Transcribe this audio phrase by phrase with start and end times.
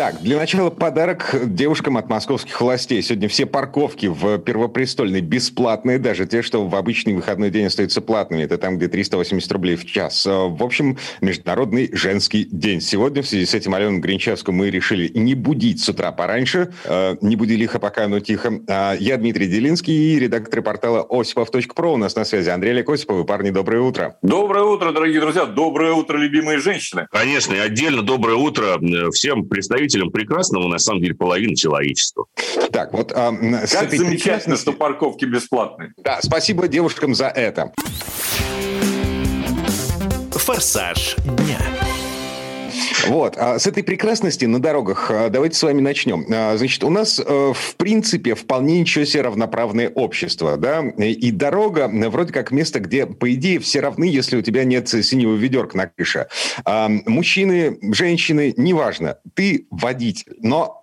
[0.00, 3.02] Так, для начала подарок девушкам от московских властей.
[3.02, 8.42] Сегодня все парковки в Первопрестольной бесплатные, даже те, что в обычный выходной день остаются платными.
[8.42, 10.24] Это там, где 380 рублей в час.
[10.24, 12.80] Э, в общем, Международный женский день.
[12.80, 16.72] Сегодня в связи с этим Алену Гринчевскую мы решили не будить с утра пораньше.
[16.86, 18.58] Э, не буди лихо, пока оно тихо.
[18.70, 21.92] А Я Дмитрий Делинский, редактор портала осипов.про.
[21.92, 23.26] У нас на связи Андрей Олег Осипов.
[23.26, 24.16] Парни, доброе утро.
[24.22, 25.44] Доброе утро, дорогие друзья.
[25.44, 27.06] Доброе утро, любимые женщины.
[27.10, 32.26] Конечно, и отдельно доброе утро э, всем представителям прекрасного, на самом деле, половины человечества.
[32.72, 33.10] Так, вот...
[33.10, 35.92] С Как замечательно, что парковки бесплатные.
[35.98, 37.72] Да, спасибо девушкам за это.
[40.32, 41.58] Форсаж дня.
[43.06, 46.26] Вот, а с этой прекрасности на дорогах а, давайте с вами начнем.
[46.30, 51.90] А, Значит, у нас, э, в принципе, вполне ничего себе равноправное общество, да, и дорога
[51.92, 55.76] э, вроде как место, где, по идее, все равны, если у тебя нет синего ведерка
[55.76, 56.26] на крыше.
[56.66, 60.82] Мужчины, женщины, неважно, ты водитель, но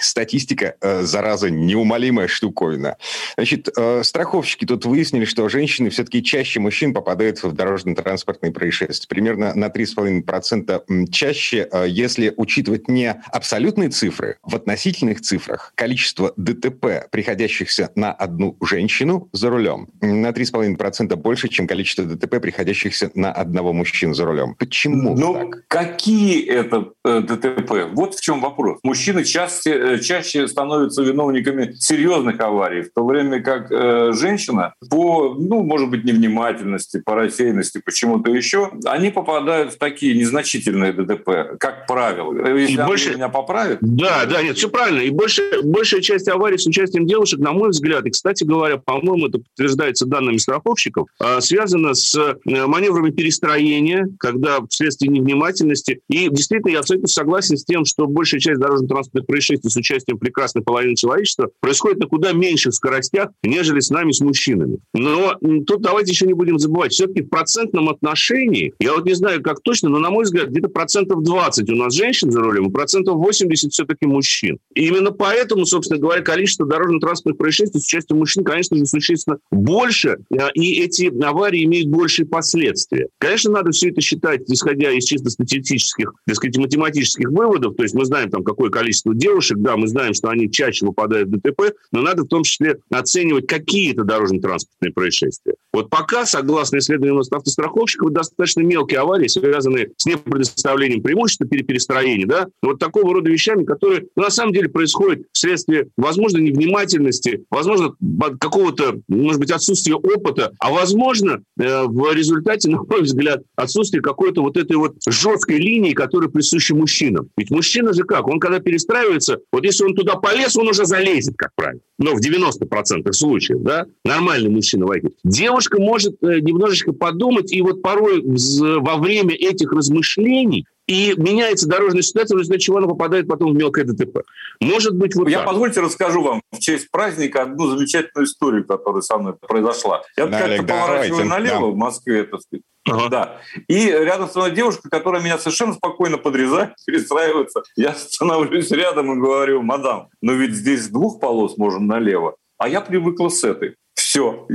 [0.00, 2.96] статистика, э, зараза, неумолимая штуковина.
[3.36, 3.68] Значит,
[4.02, 9.08] страховщики тут выяснили, что женщины все-таки чаще мужчин попадают в дорожно-транспортные происшествия.
[9.08, 16.32] Примерно на 3,5% м, чаще, э, если учитывать не абсолютные цифры, в относительных цифрах количество
[16.36, 23.32] ДТП, приходящихся на одну женщину за рулем, на 3,5% больше, чем количество ДТП, приходящихся на
[23.32, 24.54] одного мужчину за рулем.
[24.54, 25.66] Почему Ну, так?
[25.68, 27.88] какие это э, ДТП?
[27.92, 28.78] Вот в чем вопрос.
[28.82, 35.34] Мужчины чаще, э, чаще становятся виновниками серьезных аварий, в то время как э, женщина по,
[35.38, 41.86] ну, может быть, невнимательности, по рассеянности, почему-то еще, они попадают в такие незначительные ДТП, как
[41.86, 42.56] правило.
[42.56, 45.00] Если И больше- меня поправит, Да, да, нет, все правильно.
[45.00, 49.26] И больше, большая часть аварий с участием девушек, на мой взгляд, и, кстати говоря, по-моему,
[49.28, 56.00] это подтверждается данными страховщиков, а, связано с э, маневрами перестроения, когда вследствие невнимательности.
[56.08, 60.62] И действительно, я абсолютно согласен с тем, что большая часть дорожно-транспортных происшествий с участием прекрасной
[60.62, 64.78] половины человечества происходит на куда меньших скоростях, нежели с нами, с мужчинами.
[64.94, 69.42] Но тут давайте еще не будем забывать, все-таки в процентном отношении, я вот не знаю,
[69.42, 73.16] как точно, но, на мой взгляд, где-то процентов 20 у нас женщин за рулем, процентов
[73.16, 74.58] 80 все-таки мужчин.
[74.74, 80.18] И именно поэтому, собственно говоря, количество дорожно-транспортных происшествий с участием мужчин, конечно же, существенно больше,
[80.32, 83.08] а, и эти аварии имеют большие последствия.
[83.18, 87.94] Конечно, надо все это считать, исходя из чисто статистических, так сказать, математических выводов, то есть
[87.94, 91.74] мы знаем там, какое количество девушек, да, мы знаем, что они чаще выпадают в ДТП,
[91.92, 95.54] но надо в том числе оценивать, какие это дорожно-транспортные происшествия.
[95.72, 102.48] Вот пока, согласно исследованиям автостраховщиков, достаточно мелкие аварии, связанные с непредоставлением преимущества при перестроении, да,
[102.62, 108.38] вот такого рода вещами, которые ну, на самом деле происходят вследствие, возможно, невнимательности, возможно, от
[108.38, 114.42] какого-то, может быть, отсутствия опыта, а возможно, э, в результате, на мой взгляд, отсутствия какой-то
[114.42, 117.28] вот этой вот жесткой линии, которая присуща мужчинам.
[117.36, 118.26] Ведь мужчина же как?
[118.26, 121.80] Он когда перестраивается, вот если он туда полез, он уже залезет, как правило.
[121.98, 125.14] Но в 90% случаев, да, нормальный мужчина водитель.
[125.24, 131.68] Девушка может э, немножечко подумать, и вот порой вз- во время этих размышлений и меняется
[131.68, 134.20] дорожная ситуация, в результате чего она попадает потом в мелкое ДТП.
[134.60, 135.48] Может быть, вот Я, так.
[135.48, 140.02] позвольте, расскажу вам в честь праздника одну замечательную историю, которая со мной произошла.
[140.16, 141.72] Я Да, как-то Олег, поворачиваю давайте, налево да.
[141.72, 142.62] в Москве, так сказать.
[142.88, 143.08] Ага.
[143.10, 143.40] Да.
[143.68, 147.62] И рядом со мной девушка, которая меня совершенно спокойно подрезает, перестраивается.
[147.76, 152.36] Я становлюсь рядом и говорю, мадам, но ведь здесь двух полос можем налево.
[152.56, 153.76] А я привыкла с этой.
[153.98, 154.46] Все.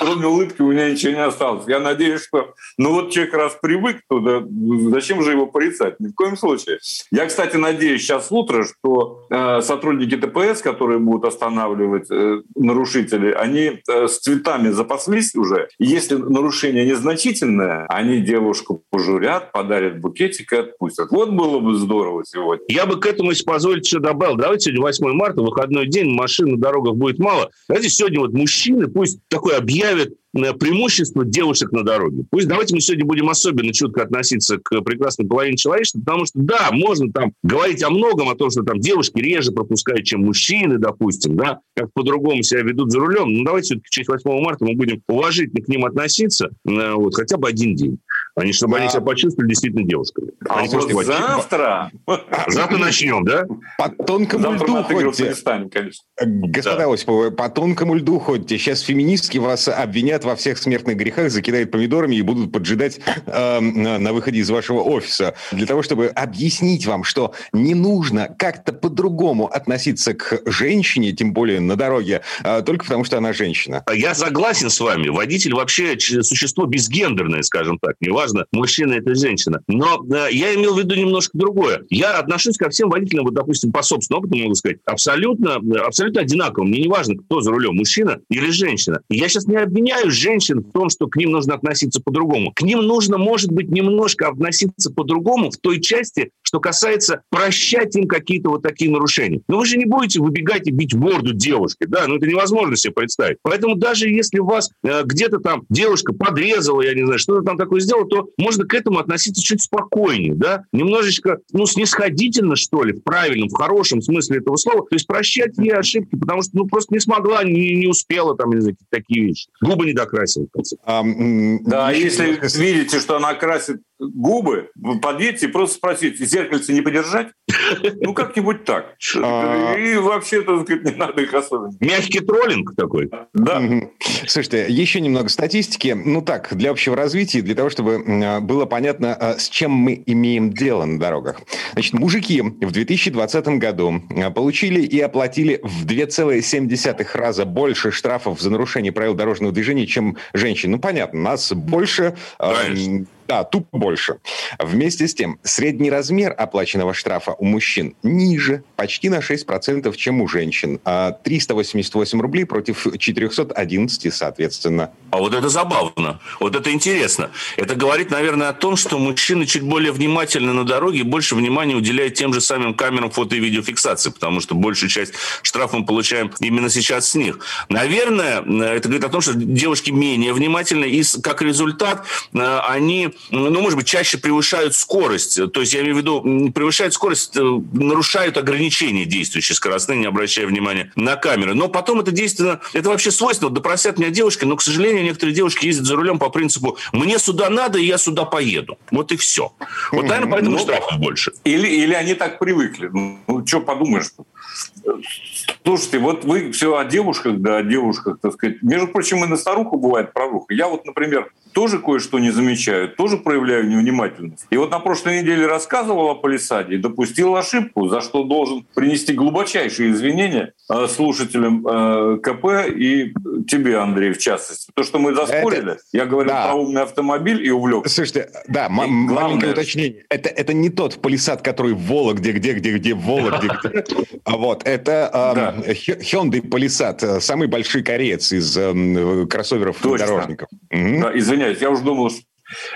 [0.00, 1.64] Кроме улыбки у меня ничего не осталось.
[1.68, 2.54] Я надеюсь, что...
[2.78, 4.42] Ну вот человек раз привык туда,
[4.90, 6.00] зачем же его порицать?
[6.00, 6.80] Ни в коем случае.
[7.12, 13.80] Я, кстати, надеюсь сейчас утро, что э, сотрудники ДПС, которые будут останавливать э, нарушителей, они
[13.88, 15.68] э, с цветами запаслись уже.
[15.78, 21.12] Если нарушение незначительное, они девушку пожурят, подарят букетик и отпустят.
[21.12, 22.64] Вот было бы здорово сегодня.
[22.68, 24.34] Я бы к этому, если позволите, еще добавил.
[24.34, 27.50] Давайте сегодня 8 марта, выходной день, машин на дорогах будет мало.
[27.68, 32.24] Давайте сегодня вот мужчины пусть такое объявят э, преимущество девушек на дороге.
[32.30, 36.68] Пусть давайте мы сегодня будем особенно чутко относиться к прекрасной половине человечества, потому что, да,
[36.72, 41.36] можно там говорить о многом, о том, что там девушки реже пропускают, чем мужчины, допустим,
[41.36, 43.32] да, как по-другому себя ведут за рулем.
[43.32, 47.14] Но давайте все-таки в честь 8 марта мы будем уважительно к ним относиться, э, вот,
[47.14, 47.98] хотя бы один день.
[48.38, 48.80] Они, чтобы а...
[48.80, 50.30] они себя почувствовали действительно девушками.
[50.48, 51.90] А они вот завтра...
[52.48, 53.44] Завтра начнем, да?
[53.76, 55.34] По тонкому завтра льду ходите.
[55.70, 56.04] конечно.
[56.20, 56.92] Господа да.
[56.92, 58.58] Осиповы, по тонкому льду ходите.
[58.58, 64.12] Сейчас феминистки вас обвинят во всех смертных грехах, закидают помидорами и будут поджидать э, на
[64.12, 65.34] выходе из вашего офиса.
[65.52, 71.60] Для того, чтобы объяснить вам, что не нужно как-то по-другому относиться к женщине, тем более
[71.60, 73.84] на дороге, э, только потому, что она женщина.
[73.92, 75.08] Я согласен с вами.
[75.08, 77.96] Водитель вообще существо безгендерное, скажем так.
[78.28, 79.62] Неважно, мужчина это женщина.
[79.68, 81.84] Но э, я имел в виду немножко другое.
[81.90, 86.64] Я отношусь ко всем водителям, вот, допустим, по собственному опыту могу сказать, абсолютно, абсолютно одинаково.
[86.64, 89.00] Мне не важно, кто за рулем, мужчина или женщина.
[89.08, 92.52] Я сейчас не обвиняю женщин в том, что к ним нужно относиться по-другому.
[92.54, 98.08] К ним нужно, может быть, немножко относиться по-другому в той части, что касается прощать им
[98.08, 99.42] какие-то вот такие нарушения.
[99.48, 102.94] Но вы же не будете выбегать и бить морду девушке, да, ну это невозможно себе
[102.94, 103.36] представить.
[103.42, 107.80] Поэтому даже если вас э, где-то там девушка подрезала, я не знаю, что-то там такое
[107.80, 113.02] сделала, то можно к этому относиться чуть спокойнее, да, немножечко, ну, снисходительно, что ли, в
[113.02, 116.94] правильном, в хорошем смысле этого слова, то есть прощать ей ошибки, потому что, ну, просто
[116.94, 119.48] не смогла, не, не успела там, не знаю, такие вещи.
[119.60, 120.76] Губы не докрасила, в конце.
[120.82, 126.82] А, да, если видите, что она красит губы, вы подъедете и просто спросите, зеркальце не
[126.82, 127.28] подержать?
[128.00, 128.96] Ну, как-нибудь так.
[129.16, 129.74] А.
[129.74, 131.72] И вообще, так сказать, не надо их особенно.
[131.80, 133.10] Мягкий троллинг такой.
[133.34, 133.62] Да.
[134.26, 135.96] Слушайте, еще немного статистики.
[135.96, 140.52] Ну так, для общего развития, для того, чтобы было понятно, а, с чем мы имеем
[140.52, 141.40] дело на дорогах.
[141.72, 148.50] Значит, мужики в 2020 году а, получили и оплатили в 2,7 раза больше штрафов за
[148.50, 150.76] нарушение правил дорожного движения, чем женщины.
[150.76, 152.16] Ну, понятно, нас больше...
[152.38, 154.16] Конечно да, тупо больше.
[154.58, 160.28] Вместе с тем, средний размер оплаченного штрафа у мужчин ниже, почти на 6%, чем у
[160.28, 160.80] женщин.
[161.24, 164.92] 388 а рублей против 411, соответственно.
[165.10, 166.20] А вот это забавно.
[166.40, 167.30] Вот это интересно.
[167.58, 171.74] Это говорит, наверное, о том, что мужчины чуть более внимательны на дороге и больше внимания
[171.74, 176.32] уделяют тем же самым камерам фото- и видеофиксации, потому что большую часть штрафов мы получаем
[176.40, 177.40] именно сейчас с них.
[177.68, 183.60] Наверное, это говорит о том, что девушки менее внимательны, и как результат э, они ну,
[183.60, 185.40] может быть, чаще превышают скорость.
[185.52, 187.40] То есть, я имею в виду, превышают скорость, э,
[187.72, 191.54] нарушают ограничения действующие скоростные, не обращая внимания на камеры.
[191.54, 193.50] Но потом это действенно, это вообще свойственно.
[193.50, 197.18] Да просят меня девушки, но, к сожалению, некоторые девушки ездят за рулем по принципу «мне
[197.18, 198.78] сюда надо, и я сюда поеду».
[198.90, 199.52] Вот и все.
[199.92, 201.32] Вот, наверное, поэтому ну, штрафов больше.
[201.44, 202.90] Или, или они так привыкли.
[202.92, 204.06] Ну, что подумаешь?
[205.64, 208.62] Слушайте, вот вы все о девушках, да, о девушках, так сказать.
[208.62, 210.54] Между прочим, и на старуху бывает проруха.
[210.54, 214.46] Я вот, например, тоже кое-что не замечаю, тоже проявляю невнимательность.
[214.50, 219.14] И вот на прошлой неделе рассказывал о полисаде и допустил ошибку, за что должен принести
[219.14, 223.14] глубочайшие извинения э, слушателям э, КП и
[223.48, 224.70] тебе, Андрей, в частности.
[224.74, 225.80] То, что мы заспорили, это...
[225.92, 226.46] я говорил да.
[226.48, 227.94] про умный автомобиль и увлекся.
[227.94, 229.52] Слушайте, да, маленькое главное...
[229.52, 230.04] уточнение.
[230.10, 233.48] Это, это не тот полисад, который в Вологде, где, где, где, в Вологде.
[234.24, 238.58] А вот, это Hyundai Palisade, самый большой кореец из
[239.28, 240.48] кроссоверов дорожников.
[240.70, 242.22] Извиняюсь, извиняюсь, я уже думал, что...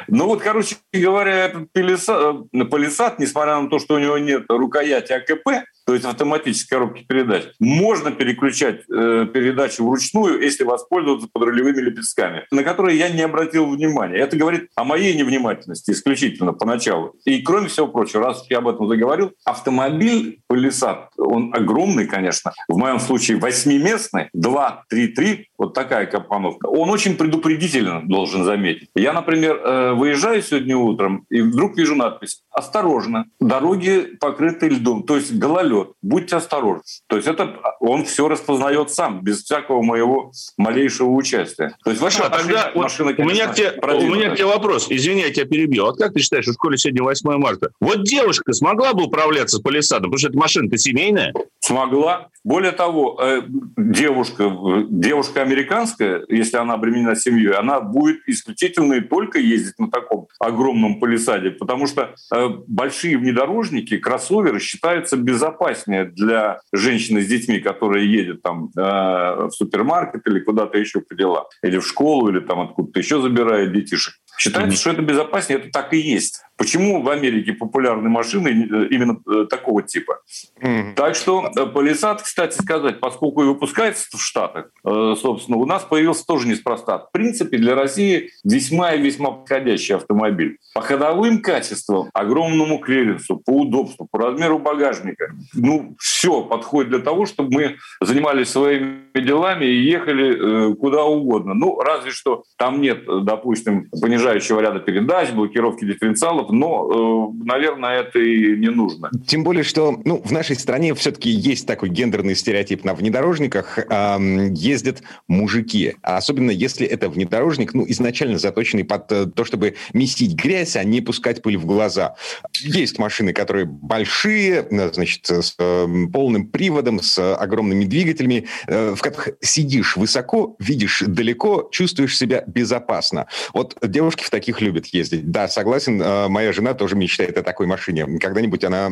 [0.09, 5.67] Ну вот, короче говоря, палисад, э, несмотря на то, что у него нет рукояти АКП,
[5.85, 7.45] то есть автоматической коробки передач.
[7.59, 14.19] Можно переключать э, передачи вручную, если воспользоваться подрулевыми лепестками, на которые я не обратил внимания.
[14.19, 17.15] Это говорит о моей невнимательности исключительно поначалу.
[17.25, 22.77] И кроме всего прочего, раз я об этом заговорил, автомобиль Palisade, он огромный, конечно, в
[22.77, 26.67] моем случае восьмиместный, 2-3-3, вот такая компоновка.
[26.67, 28.89] Он очень предупредительно должен заметить.
[28.95, 35.17] Я, например, э, выезжаю сегодня утром и вдруг вижу надпись «Осторожно, дороги покрыты льдом», то
[35.17, 36.83] есть гололед будьте осторожны.
[37.07, 41.75] То есть это он все распознает сам, без всякого моего малейшего участия.
[41.85, 44.47] То есть ваша а, тогда машина, конечно, у меня, к тебе, у меня к тебе
[44.47, 44.87] вопрос.
[44.89, 45.85] Извини, я тебя перебью.
[45.85, 47.71] Вот как ты считаешь, в школе сегодня 8 марта?
[47.81, 51.33] Вот девушка смогла бы управляться с палисадом, потому что эта машина-то семейная?
[51.65, 52.29] Смогла.
[52.43, 53.43] Более того, э,
[53.77, 54.53] девушка,
[54.91, 60.99] девушка американская, если она обременена семьей, она будет исключительно и только ездить на таком огромном
[60.99, 68.43] палисаде, потому что э, большие внедорожники, кроссоверы считаются безопаснее для женщины с детьми, которая едет
[68.43, 72.99] там э, в супермаркет или куда-то еще по делам, или в школу, или там откуда-то
[72.99, 74.15] еще забирает детишек.
[74.37, 74.81] Считается, mm-hmm.
[74.81, 76.43] что это безопаснее, это так и есть.
[76.63, 80.21] Почему в Америке популярны машины э, именно э, такого типа.
[80.63, 80.95] Mm-hmm.
[80.95, 86.47] Так что Полисад, кстати сказать, поскольку и выпускается в Штатах, собственно, у нас появился тоже
[86.47, 86.99] неспроста.
[86.99, 90.59] В принципе, для России весьма и весьма подходящий автомобиль.
[90.73, 95.33] По ходовым качествам, огромному клиренсу, по удобству, по размеру багажника.
[95.55, 101.55] Ну, все подходит для того, чтобы мы занимались своими делами и ехали куда угодно.
[101.55, 108.19] Ну, разве что там нет, допустим, понижающего ряда передач, блокировки дифференциалов, но, э, наверное, это
[108.19, 109.11] и не нужно.
[109.27, 112.85] Тем более, что ну, в нашей стране все-таки есть такой гендерный стереотип.
[112.85, 114.19] На внедорожниках э,
[114.53, 115.95] ездят мужики.
[116.03, 121.01] Особенно если это внедорожник, ну, изначально заточенный под э, то, чтобы месить грязь, а не
[121.01, 122.17] пускать пыль в глаза.
[122.61, 129.01] Есть машины, которые большие, э, значит, с э, полным приводом, с огромными двигателями, э, в
[129.01, 133.27] которых сидишь высоко, видишь далеко, чувствуешь себя безопасно.
[133.55, 135.31] Вот девушки в таких любят ездить.
[135.31, 138.19] Да, согласен, э, моя жена тоже мечтает о такой машине.
[138.19, 138.91] Когда-нибудь она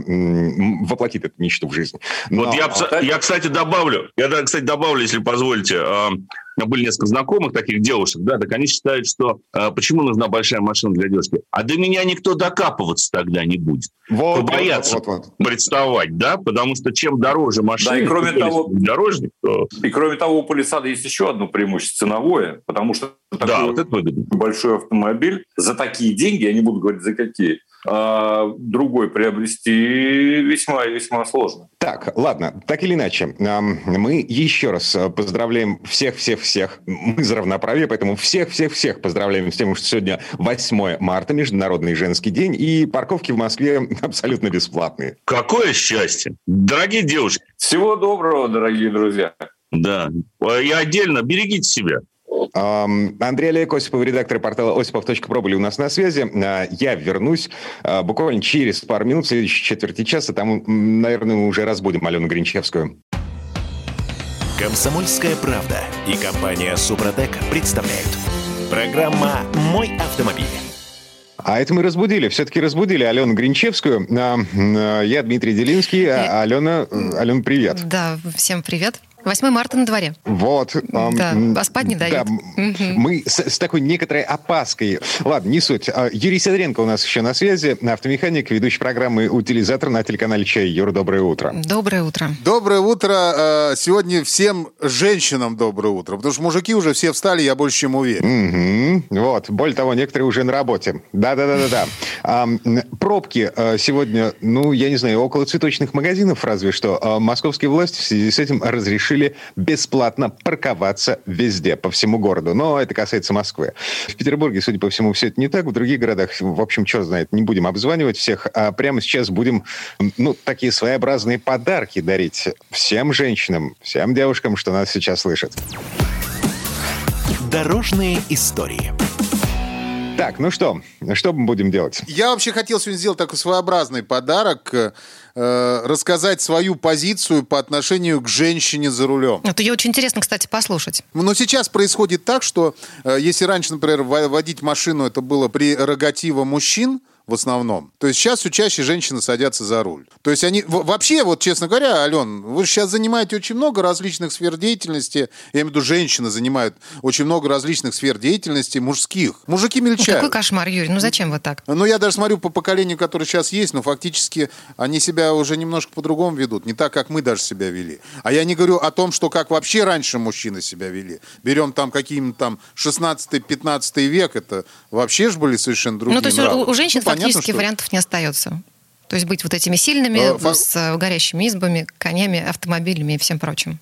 [0.87, 1.99] воплотит эту мечту в жизнь.
[2.31, 2.45] Но...
[2.45, 6.11] Вот я, я, кстати, добавлю, я, кстати, добавлю, если позволите, а,
[6.67, 10.95] были несколько знакомых таких девушек, да, так они считают, что э, почему нужна большая машина
[10.95, 11.43] для девушки?
[11.51, 13.91] А до меня никто докапываться тогда не будет.
[14.09, 15.47] Вот, Побоятся вот, вот, вот.
[15.47, 19.69] представать, да, потому что чем дороже машина, да, и кроме того, дорожник, то...
[19.83, 23.89] И кроме того, у Полисада есть еще одно преимущество ценовое, потому что да, вот это
[23.89, 24.25] выгодно.
[24.31, 30.85] большой автомобиль за такие деньги, я не буду говорить за какие, а другой приобрести весьма
[30.85, 31.69] и весьма сложно.
[31.79, 35.81] Так, ладно, так или иначе, мы еще раз поздравляем
[36.51, 36.81] всех-всех-всех.
[36.87, 42.55] Мы за равноправие, поэтому всех-всех-всех поздравляем с тем, что сегодня 8 марта, Международный женский день,
[42.59, 45.17] и парковки в Москве абсолютно бесплатные.
[45.25, 46.35] Какое счастье!
[46.47, 47.45] Дорогие девушки!
[47.57, 49.35] Всего доброго, дорогие друзья!
[49.71, 50.11] Да,
[50.43, 52.01] и отдельно берегите себя.
[52.55, 56.29] Андрей Олег Осипов, редактор портала осипов.про были у нас на связи.
[56.43, 57.51] А, я вернусь
[57.83, 60.33] а, буквально через пару минут, в следующей четверти часа.
[60.33, 63.01] Там, наверное, мы уже разбудим Алену Гринчевскую.
[64.61, 68.11] Комсомольская правда и компания Супротек представляют.
[68.69, 70.45] Программа «Мой автомобиль».
[71.39, 74.07] А это мы разбудили, все-таки разбудили Алену Гринчевскую.
[74.11, 76.13] А, я Дмитрий Делинский.
[76.13, 76.87] Алена,
[77.19, 77.89] Алена, привет.
[77.89, 79.01] Да, всем привет.
[79.25, 80.15] 8 марта на дворе.
[80.25, 80.77] Вот.
[80.89, 82.27] Да, а спать не дают.
[82.27, 82.85] Да, угу.
[82.97, 84.99] Мы с, с такой некоторой опаской.
[85.25, 85.89] Ладно, не суть.
[85.89, 90.69] А, Юрий Сидоренко у нас еще на связи, автомеханик, ведущий программы «Утилизатор» на телеканале «Чай».
[90.69, 91.53] Юр, доброе утро.
[91.65, 92.31] Доброе утро.
[92.45, 93.13] Доброе утро.
[93.15, 97.95] А, сегодня всем женщинам доброе утро, потому что мужики уже все встали, я больше чем
[97.97, 99.03] уверен.
[99.11, 99.21] Угу.
[99.21, 99.51] Вот.
[99.51, 101.03] Более того, некоторые уже на работе.
[101.13, 101.87] Да-да-да-да-да.
[102.99, 107.19] Пробки а, сегодня, ну, я не знаю, около цветочных магазинов разве что.
[107.21, 112.55] Московские власти в связи с этим разрешили решили бесплатно парковаться везде, по всему городу.
[112.55, 113.73] Но это касается Москвы.
[114.09, 115.67] В Петербурге, судя по всему, все это не так.
[115.67, 118.47] В других городах, в общем, что знает, не будем обзванивать всех.
[118.55, 119.65] А прямо сейчас будем,
[120.17, 125.53] ну, такие своеобразные подарки дарить всем женщинам, всем девушкам, что нас сейчас слышат.
[127.51, 128.93] Дорожные истории.
[130.17, 130.83] Так, ну что,
[131.15, 132.03] что мы будем делать?
[132.07, 134.95] Я вообще хотел сегодня сделать такой своеобразный подарок,
[135.35, 139.41] э, рассказать свою позицию по отношению к женщине за рулем.
[139.45, 141.03] Это ее очень интересно, кстати, послушать.
[141.15, 147.01] Но сейчас происходит так, что э, если раньше, например, водить машину это было прерогатива мужчин,
[147.31, 147.93] в основном.
[147.99, 150.07] То есть сейчас все чаще женщины садятся за руль.
[150.23, 150.65] То есть они...
[150.67, 155.31] Вообще, вот честно говоря, Ален, вы сейчас занимаете очень много различных сфер деятельности.
[155.53, 159.43] Я имею в виду, женщины занимают очень много различных сфер деятельности мужских.
[159.47, 160.23] Мужики мельчают.
[160.23, 161.63] Какой кошмар, Юрий, ну зачем вы так?
[161.69, 165.93] Ну, я даже смотрю по поколению, которое сейчас есть, но фактически они себя уже немножко
[165.93, 166.67] по-другому ведут.
[166.67, 168.01] Не так, как мы даже себя вели.
[168.25, 171.21] А я не говорю о том, что как вообще раньше мужчины себя вели.
[171.45, 176.39] Берем там какие-нибудь там 16-15 век, это вообще же были совершенно другие Ну, то есть
[176.39, 176.65] нравы.
[176.65, 177.57] у женщин ну, практически что...
[177.57, 178.63] вариантов не остается.
[179.09, 180.97] То есть быть вот этими сильными, а, с фа...
[180.97, 183.79] горящими избами, конями, автомобилями и всем прочим.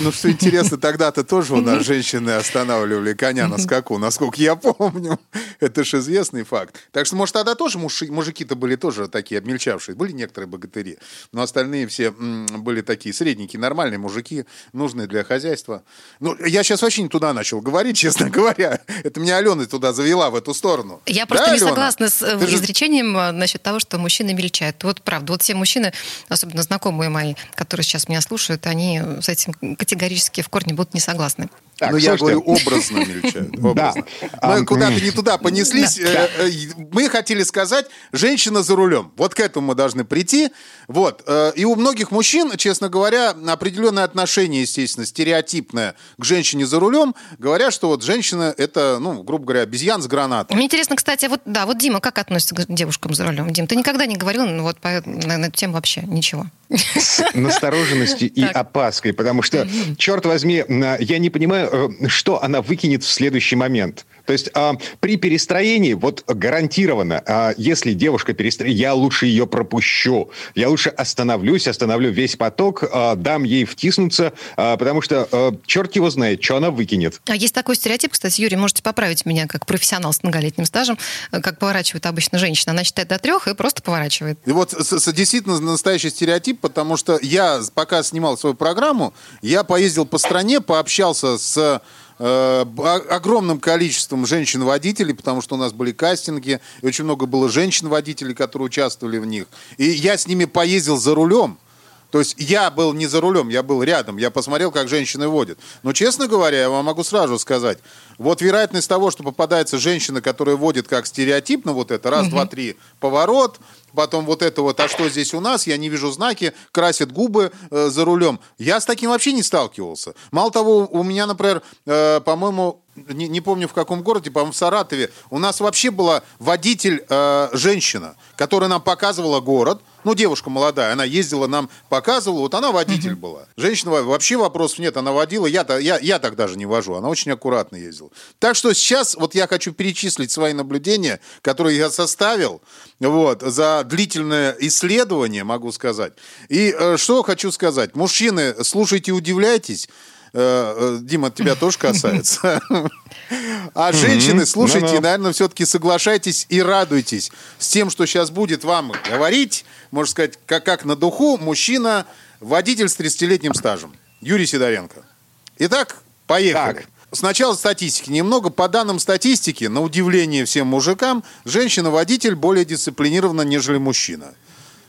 [0.00, 5.18] Ну, что интересно, тогда-то тоже у нас женщины останавливали коня на скаку, насколько я помню.
[5.60, 6.76] Это же известный факт.
[6.92, 9.94] Так что, может, тогда тоже мужики-то были тоже такие обмельчавшие.
[9.94, 10.98] Были некоторые богатыри,
[11.32, 15.82] но остальные все были такие средненькие, нормальные мужики, нужные для хозяйства.
[16.20, 18.80] Ну, я сейчас вообще не туда начал говорить, честно говоря.
[19.04, 21.02] Это меня Алена туда завела в эту сторону.
[21.06, 21.68] Я просто да, не Алена?
[21.68, 23.18] согласна с э, Ты изречением же...
[23.18, 24.82] Э, насчет того, что мужчины мельчают.
[24.84, 25.92] Вот правда, вот все мужчины,
[26.28, 31.00] особенно знакомые мои, которые сейчас меня слушают, они с этим категорически в корне будут не
[31.00, 31.48] согласны.
[31.78, 33.54] Так, ну, я говорю, образно мельчают.
[33.62, 34.04] Образно.
[34.40, 34.56] Да.
[34.56, 35.98] Мы куда-то не туда понеслись.
[35.98, 36.50] Э, э,
[36.90, 39.12] мы хотели сказать, женщина за рулем.
[39.16, 40.48] Вот к этому мы должны прийти.
[40.88, 41.22] Вот.
[41.26, 47.14] Э, и у многих мужчин, честно говоря, определенное отношение, естественно, стереотипное к женщине за рулем.
[47.38, 50.56] Говорят, что вот женщина это, ну, грубо говоря, обезьян с гранатом.
[50.56, 53.52] Мне интересно, кстати, вот, да, вот Дима как относится к девушкам за рулем?
[53.52, 56.46] Дим, ты никогда не говорил ну, вот по, на эту тему вообще ничего?
[56.70, 59.55] С настороженностью и опаской, потому что,
[59.96, 64.04] черт возьми, я не понимаю, что она выкинет в следующий момент.
[64.26, 70.30] То есть а, при перестроении, вот гарантированно, а, если девушка перестроит, я лучше ее пропущу.
[70.54, 75.94] Я лучше остановлюсь, остановлю весь поток, а, дам ей втиснуться, а, потому что а, черт
[75.96, 77.20] его знает, что она выкинет.
[77.26, 80.98] А есть такой стереотип, кстати, Юрий, можете поправить меня как профессионал с многолетним стажем,
[81.30, 82.72] как поворачивает обычно женщина.
[82.72, 84.38] Она считает до трех и просто поворачивает.
[84.46, 89.64] И вот с, с, действительно настоящий стереотип, потому что я, пока снимал свою программу, я
[89.64, 91.80] поездил по стране, пообщался с Э,
[92.18, 98.66] огромным количеством женщин-водителей, потому что у нас были кастинги, и очень много было женщин-водителей, которые
[98.66, 99.46] участвовали в них.
[99.76, 101.58] И я с ними поездил за рулем.
[102.10, 105.58] То есть я был не за рулем, я был рядом, я посмотрел, как женщины водят.
[105.82, 107.78] Но, честно говоря, я вам могу сразу сказать,
[108.18, 112.30] вот вероятность того, что попадается женщина, которая водит как стереотипно вот это, раз, угу.
[112.30, 113.58] два, три, поворот,
[113.94, 117.50] потом вот это вот, а что здесь у нас, я не вижу знаки, красит губы
[117.70, 118.38] э, за рулем.
[118.58, 120.14] Я с таким вообще не сталкивался.
[120.30, 124.56] Мало того, у меня, например, э, по-моему, не, не помню в каком городе, по-моему, в
[124.56, 130.92] Саратове, у нас вообще была водитель э, женщина, которая нам показывала город, ну, девушка молодая,
[130.92, 133.16] она ездила, нам показывала, вот она водитель uh-huh.
[133.16, 133.46] была.
[133.56, 137.32] Женщина, вообще вопросов нет, она водила, я, я, я так даже не вожу, она очень
[137.32, 138.10] аккуратно ездила.
[138.38, 142.62] Так что сейчас вот я хочу перечислить свои наблюдения, которые я составил
[143.00, 146.12] вот, за длительное исследование, могу сказать.
[146.48, 147.96] И э, что хочу сказать.
[147.96, 149.88] Мужчины, слушайте, удивляйтесь.
[150.38, 152.60] Э, э, Дима, тебя тоже касается.
[153.74, 159.64] А женщины, слушайте, наверное, все-таки соглашайтесь и радуйтесь с тем, что сейчас будет вам говорить,
[159.90, 162.04] можно сказать, как, как на духу, мужчина,
[162.40, 163.94] водитель с 30-летним стажем.
[164.20, 165.06] Юрий Сидоренко.
[165.58, 166.80] Итак, поехали.
[166.80, 166.84] Так.
[167.12, 168.10] Сначала статистики.
[168.10, 174.34] Немного по данным статистики, на удивление всем мужикам, женщина-водитель более дисциплинирована, нежели мужчина.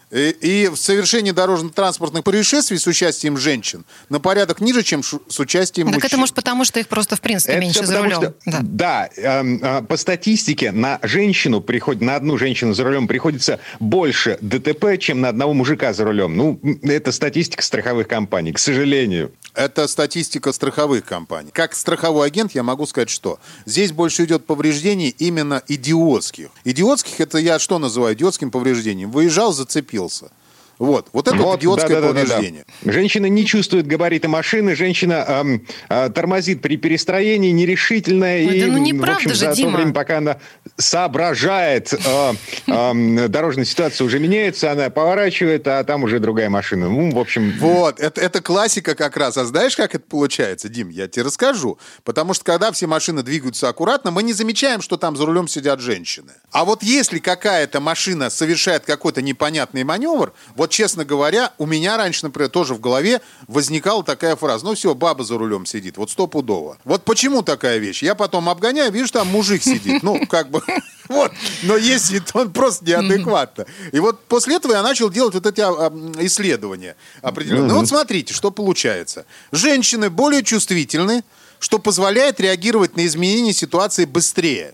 [0.10, 5.88] И, и в совершении дорожно-транспортных происшествий с участием женщин на порядок ниже, чем с участием
[5.88, 6.02] так мужчин.
[6.02, 8.22] Так это может потому, что их просто в принципе это меньше за рулем.
[8.22, 13.08] Что, да, да э, э, по статистике на женщину приходит, на одну женщину за рулем
[13.08, 16.38] приходится больше ДТП, чем на одного мужика за рулем.
[16.38, 19.34] Ну, это статистика страховых компаний, к сожалению.
[19.54, 21.50] Это статистика страховых компаний.
[21.52, 26.50] Как страховой агент я могу сказать, что здесь больше идет повреждений именно идиотских.
[26.64, 29.12] Идиотских это я что называю идиотским повреждением?
[29.12, 29.52] Выезжал,
[29.98, 30.32] зацепился.
[30.79, 32.65] Вот, вот это вот, идиотское да, да, повреждение.
[32.67, 32.91] Да, да.
[32.91, 38.48] Женщина не чувствует габариты машины, женщина эм, э, тормозит при перестроении, нерешительная.
[38.48, 39.72] Ой, и, да ну неправда в общем, же, за Дима.
[39.72, 40.38] то время, пока она
[40.77, 42.34] соображает, э,
[42.67, 46.90] э, дорожная ситуация уже меняется, она поворачивает, а там уже другая машина.
[46.90, 47.53] Ну, в общем...
[47.59, 49.37] Вот, это, это классика как раз.
[49.37, 50.90] А знаешь, как это получается, Дим?
[50.90, 51.79] Я тебе расскажу.
[52.03, 55.79] Потому что, когда все машины двигаются аккуратно, мы не замечаем, что там за рулем сидят
[55.79, 56.33] женщины.
[56.51, 61.96] А вот если какая-то машина совершает какой-то непонятный маневр, вот вот, честно говоря, у меня
[61.96, 64.66] раньше, например, тоже в голове возникала такая фраза.
[64.66, 66.77] Ну все, баба за рулем сидит, вот стопудово.
[66.84, 68.03] Вот почему такая вещь?
[68.03, 70.03] Я потом обгоняю, вижу, там мужик сидит.
[70.03, 70.62] Ну, как бы...
[71.08, 71.32] Вот.
[71.64, 73.66] Но ездит он просто неадекватно.
[73.94, 77.70] И вот после этого я начал делать вот эти а, исследования определенные.
[77.70, 79.25] Ну вот смотрите, что получается.
[79.53, 81.24] Женщины более чувствительны,
[81.60, 84.74] что позволяет реагировать на изменения ситуации быстрее.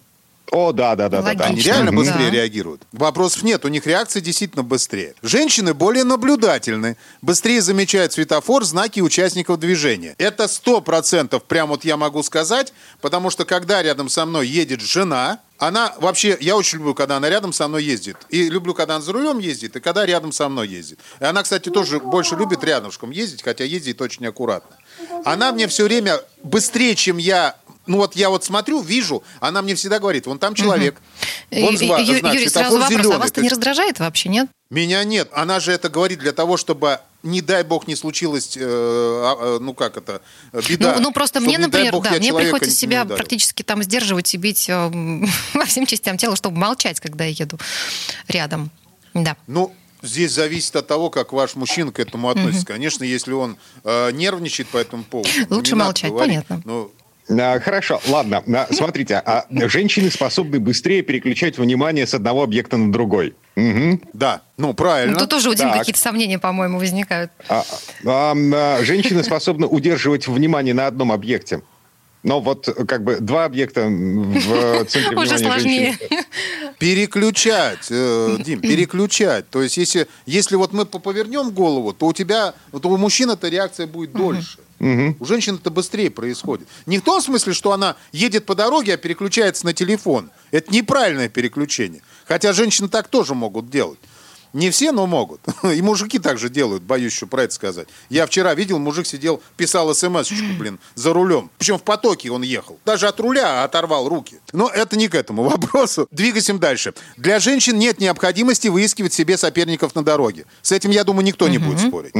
[0.51, 1.45] О, да, да, да, да, да.
[1.45, 2.29] Они реально быстрее да.
[2.29, 2.83] реагируют.
[2.91, 5.15] Вопросов нет, у них реакция действительно быстрее.
[5.23, 10.15] Женщины более наблюдательны, быстрее замечают светофор, знаки участников движения.
[10.19, 14.81] Это сто процентов, прям вот я могу сказать, потому что когда рядом со мной едет
[14.81, 18.17] жена, она вообще, я очень люблю, когда она рядом со мной ездит.
[18.29, 20.99] И люблю, когда она за рулем ездит, и когда рядом со мной ездит.
[21.21, 24.75] И она, кстати, тоже больше любит рядышком ездить, хотя ездит очень аккуратно.
[25.23, 29.75] Она мне все время быстрее, чем я ну вот я вот смотрю, вижу, она мне
[29.75, 31.01] всегда говорит, вон там человек,
[31.51, 33.15] вон зва, Ю, знак, Юрий, сразу вопрос, зеленый.
[33.15, 34.49] а вас это не раздражает вообще, нет?
[34.69, 35.29] Меня нет.
[35.33, 39.73] Она же это говорит для того, чтобы не дай бог не случилось, э, э, ну
[39.73, 40.21] как это,
[40.67, 40.95] беда.
[40.95, 44.69] Ну, ну просто мне, например, бог, да, мне приходится себя практически там сдерживать и бить
[44.69, 44.91] э,
[45.53, 47.57] во всем частям тела, чтобы молчать, когда я еду
[48.27, 48.71] рядом.
[49.13, 49.37] Да.
[49.47, 52.63] Ну, Здесь зависит от того, как ваш мужчина к этому относится.
[52.63, 52.73] Угу.
[52.73, 55.29] Конечно, если он э, нервничает по этому поводу.
[55.49, 56.61] Лучше молчать, понятно.
[56.65, 58.43] Но а, хорошо, ладно.
[58.47, 63.35] А, смотрите, а женщины способны быстрее переключать внимание с одного объекта на другой.
[63.55, 64.01] Угу.
[64.13, 65.13] Да, ну правильно.
[65.13, 67.31] Ну, тут тоже у Димы какие-то сомнения, по-моему, возникают.
[67.47, 67.63] А,
[68.05, 71.61] а, а, женщины способны удерживать внимание на одном объекте.
[72.23, 75.97] Но вот как бы два объекта в центре Уже внимания сложнее.
[75.99, 76.23] женщины.
[76.79, 79.49] Переключать, э, Дим, переключать.
[79.49, 83.49] То есть, если, если вот мы по- повернем голову, то у тебя, то у мужчины-то
[83.49, 84.59] реакция будет дольше.
[85.19, 86.67] У женщин это быстрее происходит.
[86.85, 90.29] Не в том смысле, что она едет по дороге, а переключается на телефон.
[90.51, 92.01] Это неправильное переключение.
[92.27, 93.99] Хотя женщины так тоже могут делать.
[94.53, 95.41] Не все, но могут.
[95.63, 97.87] И мужики также делают, боюсь еще про это сказать.
[98.09, 101.49] Я вчера видел, мужик сидел, писал смс-очку, блин, за рулем.
[101.57, 102.79] Причем в потоке он ехал.
[102.85, 104.39] Даже от руля оторвал руки.
[104.51, 106.07] Но это не к этому вопросу.
[106.11, 106.93] Двигаемся дальше.
[107.17, 110.45] Для женщин нет необходимости выискивать себе соперников на дороге.
[110.61, 112.13] С этим, я думаю, никто не будет спорить.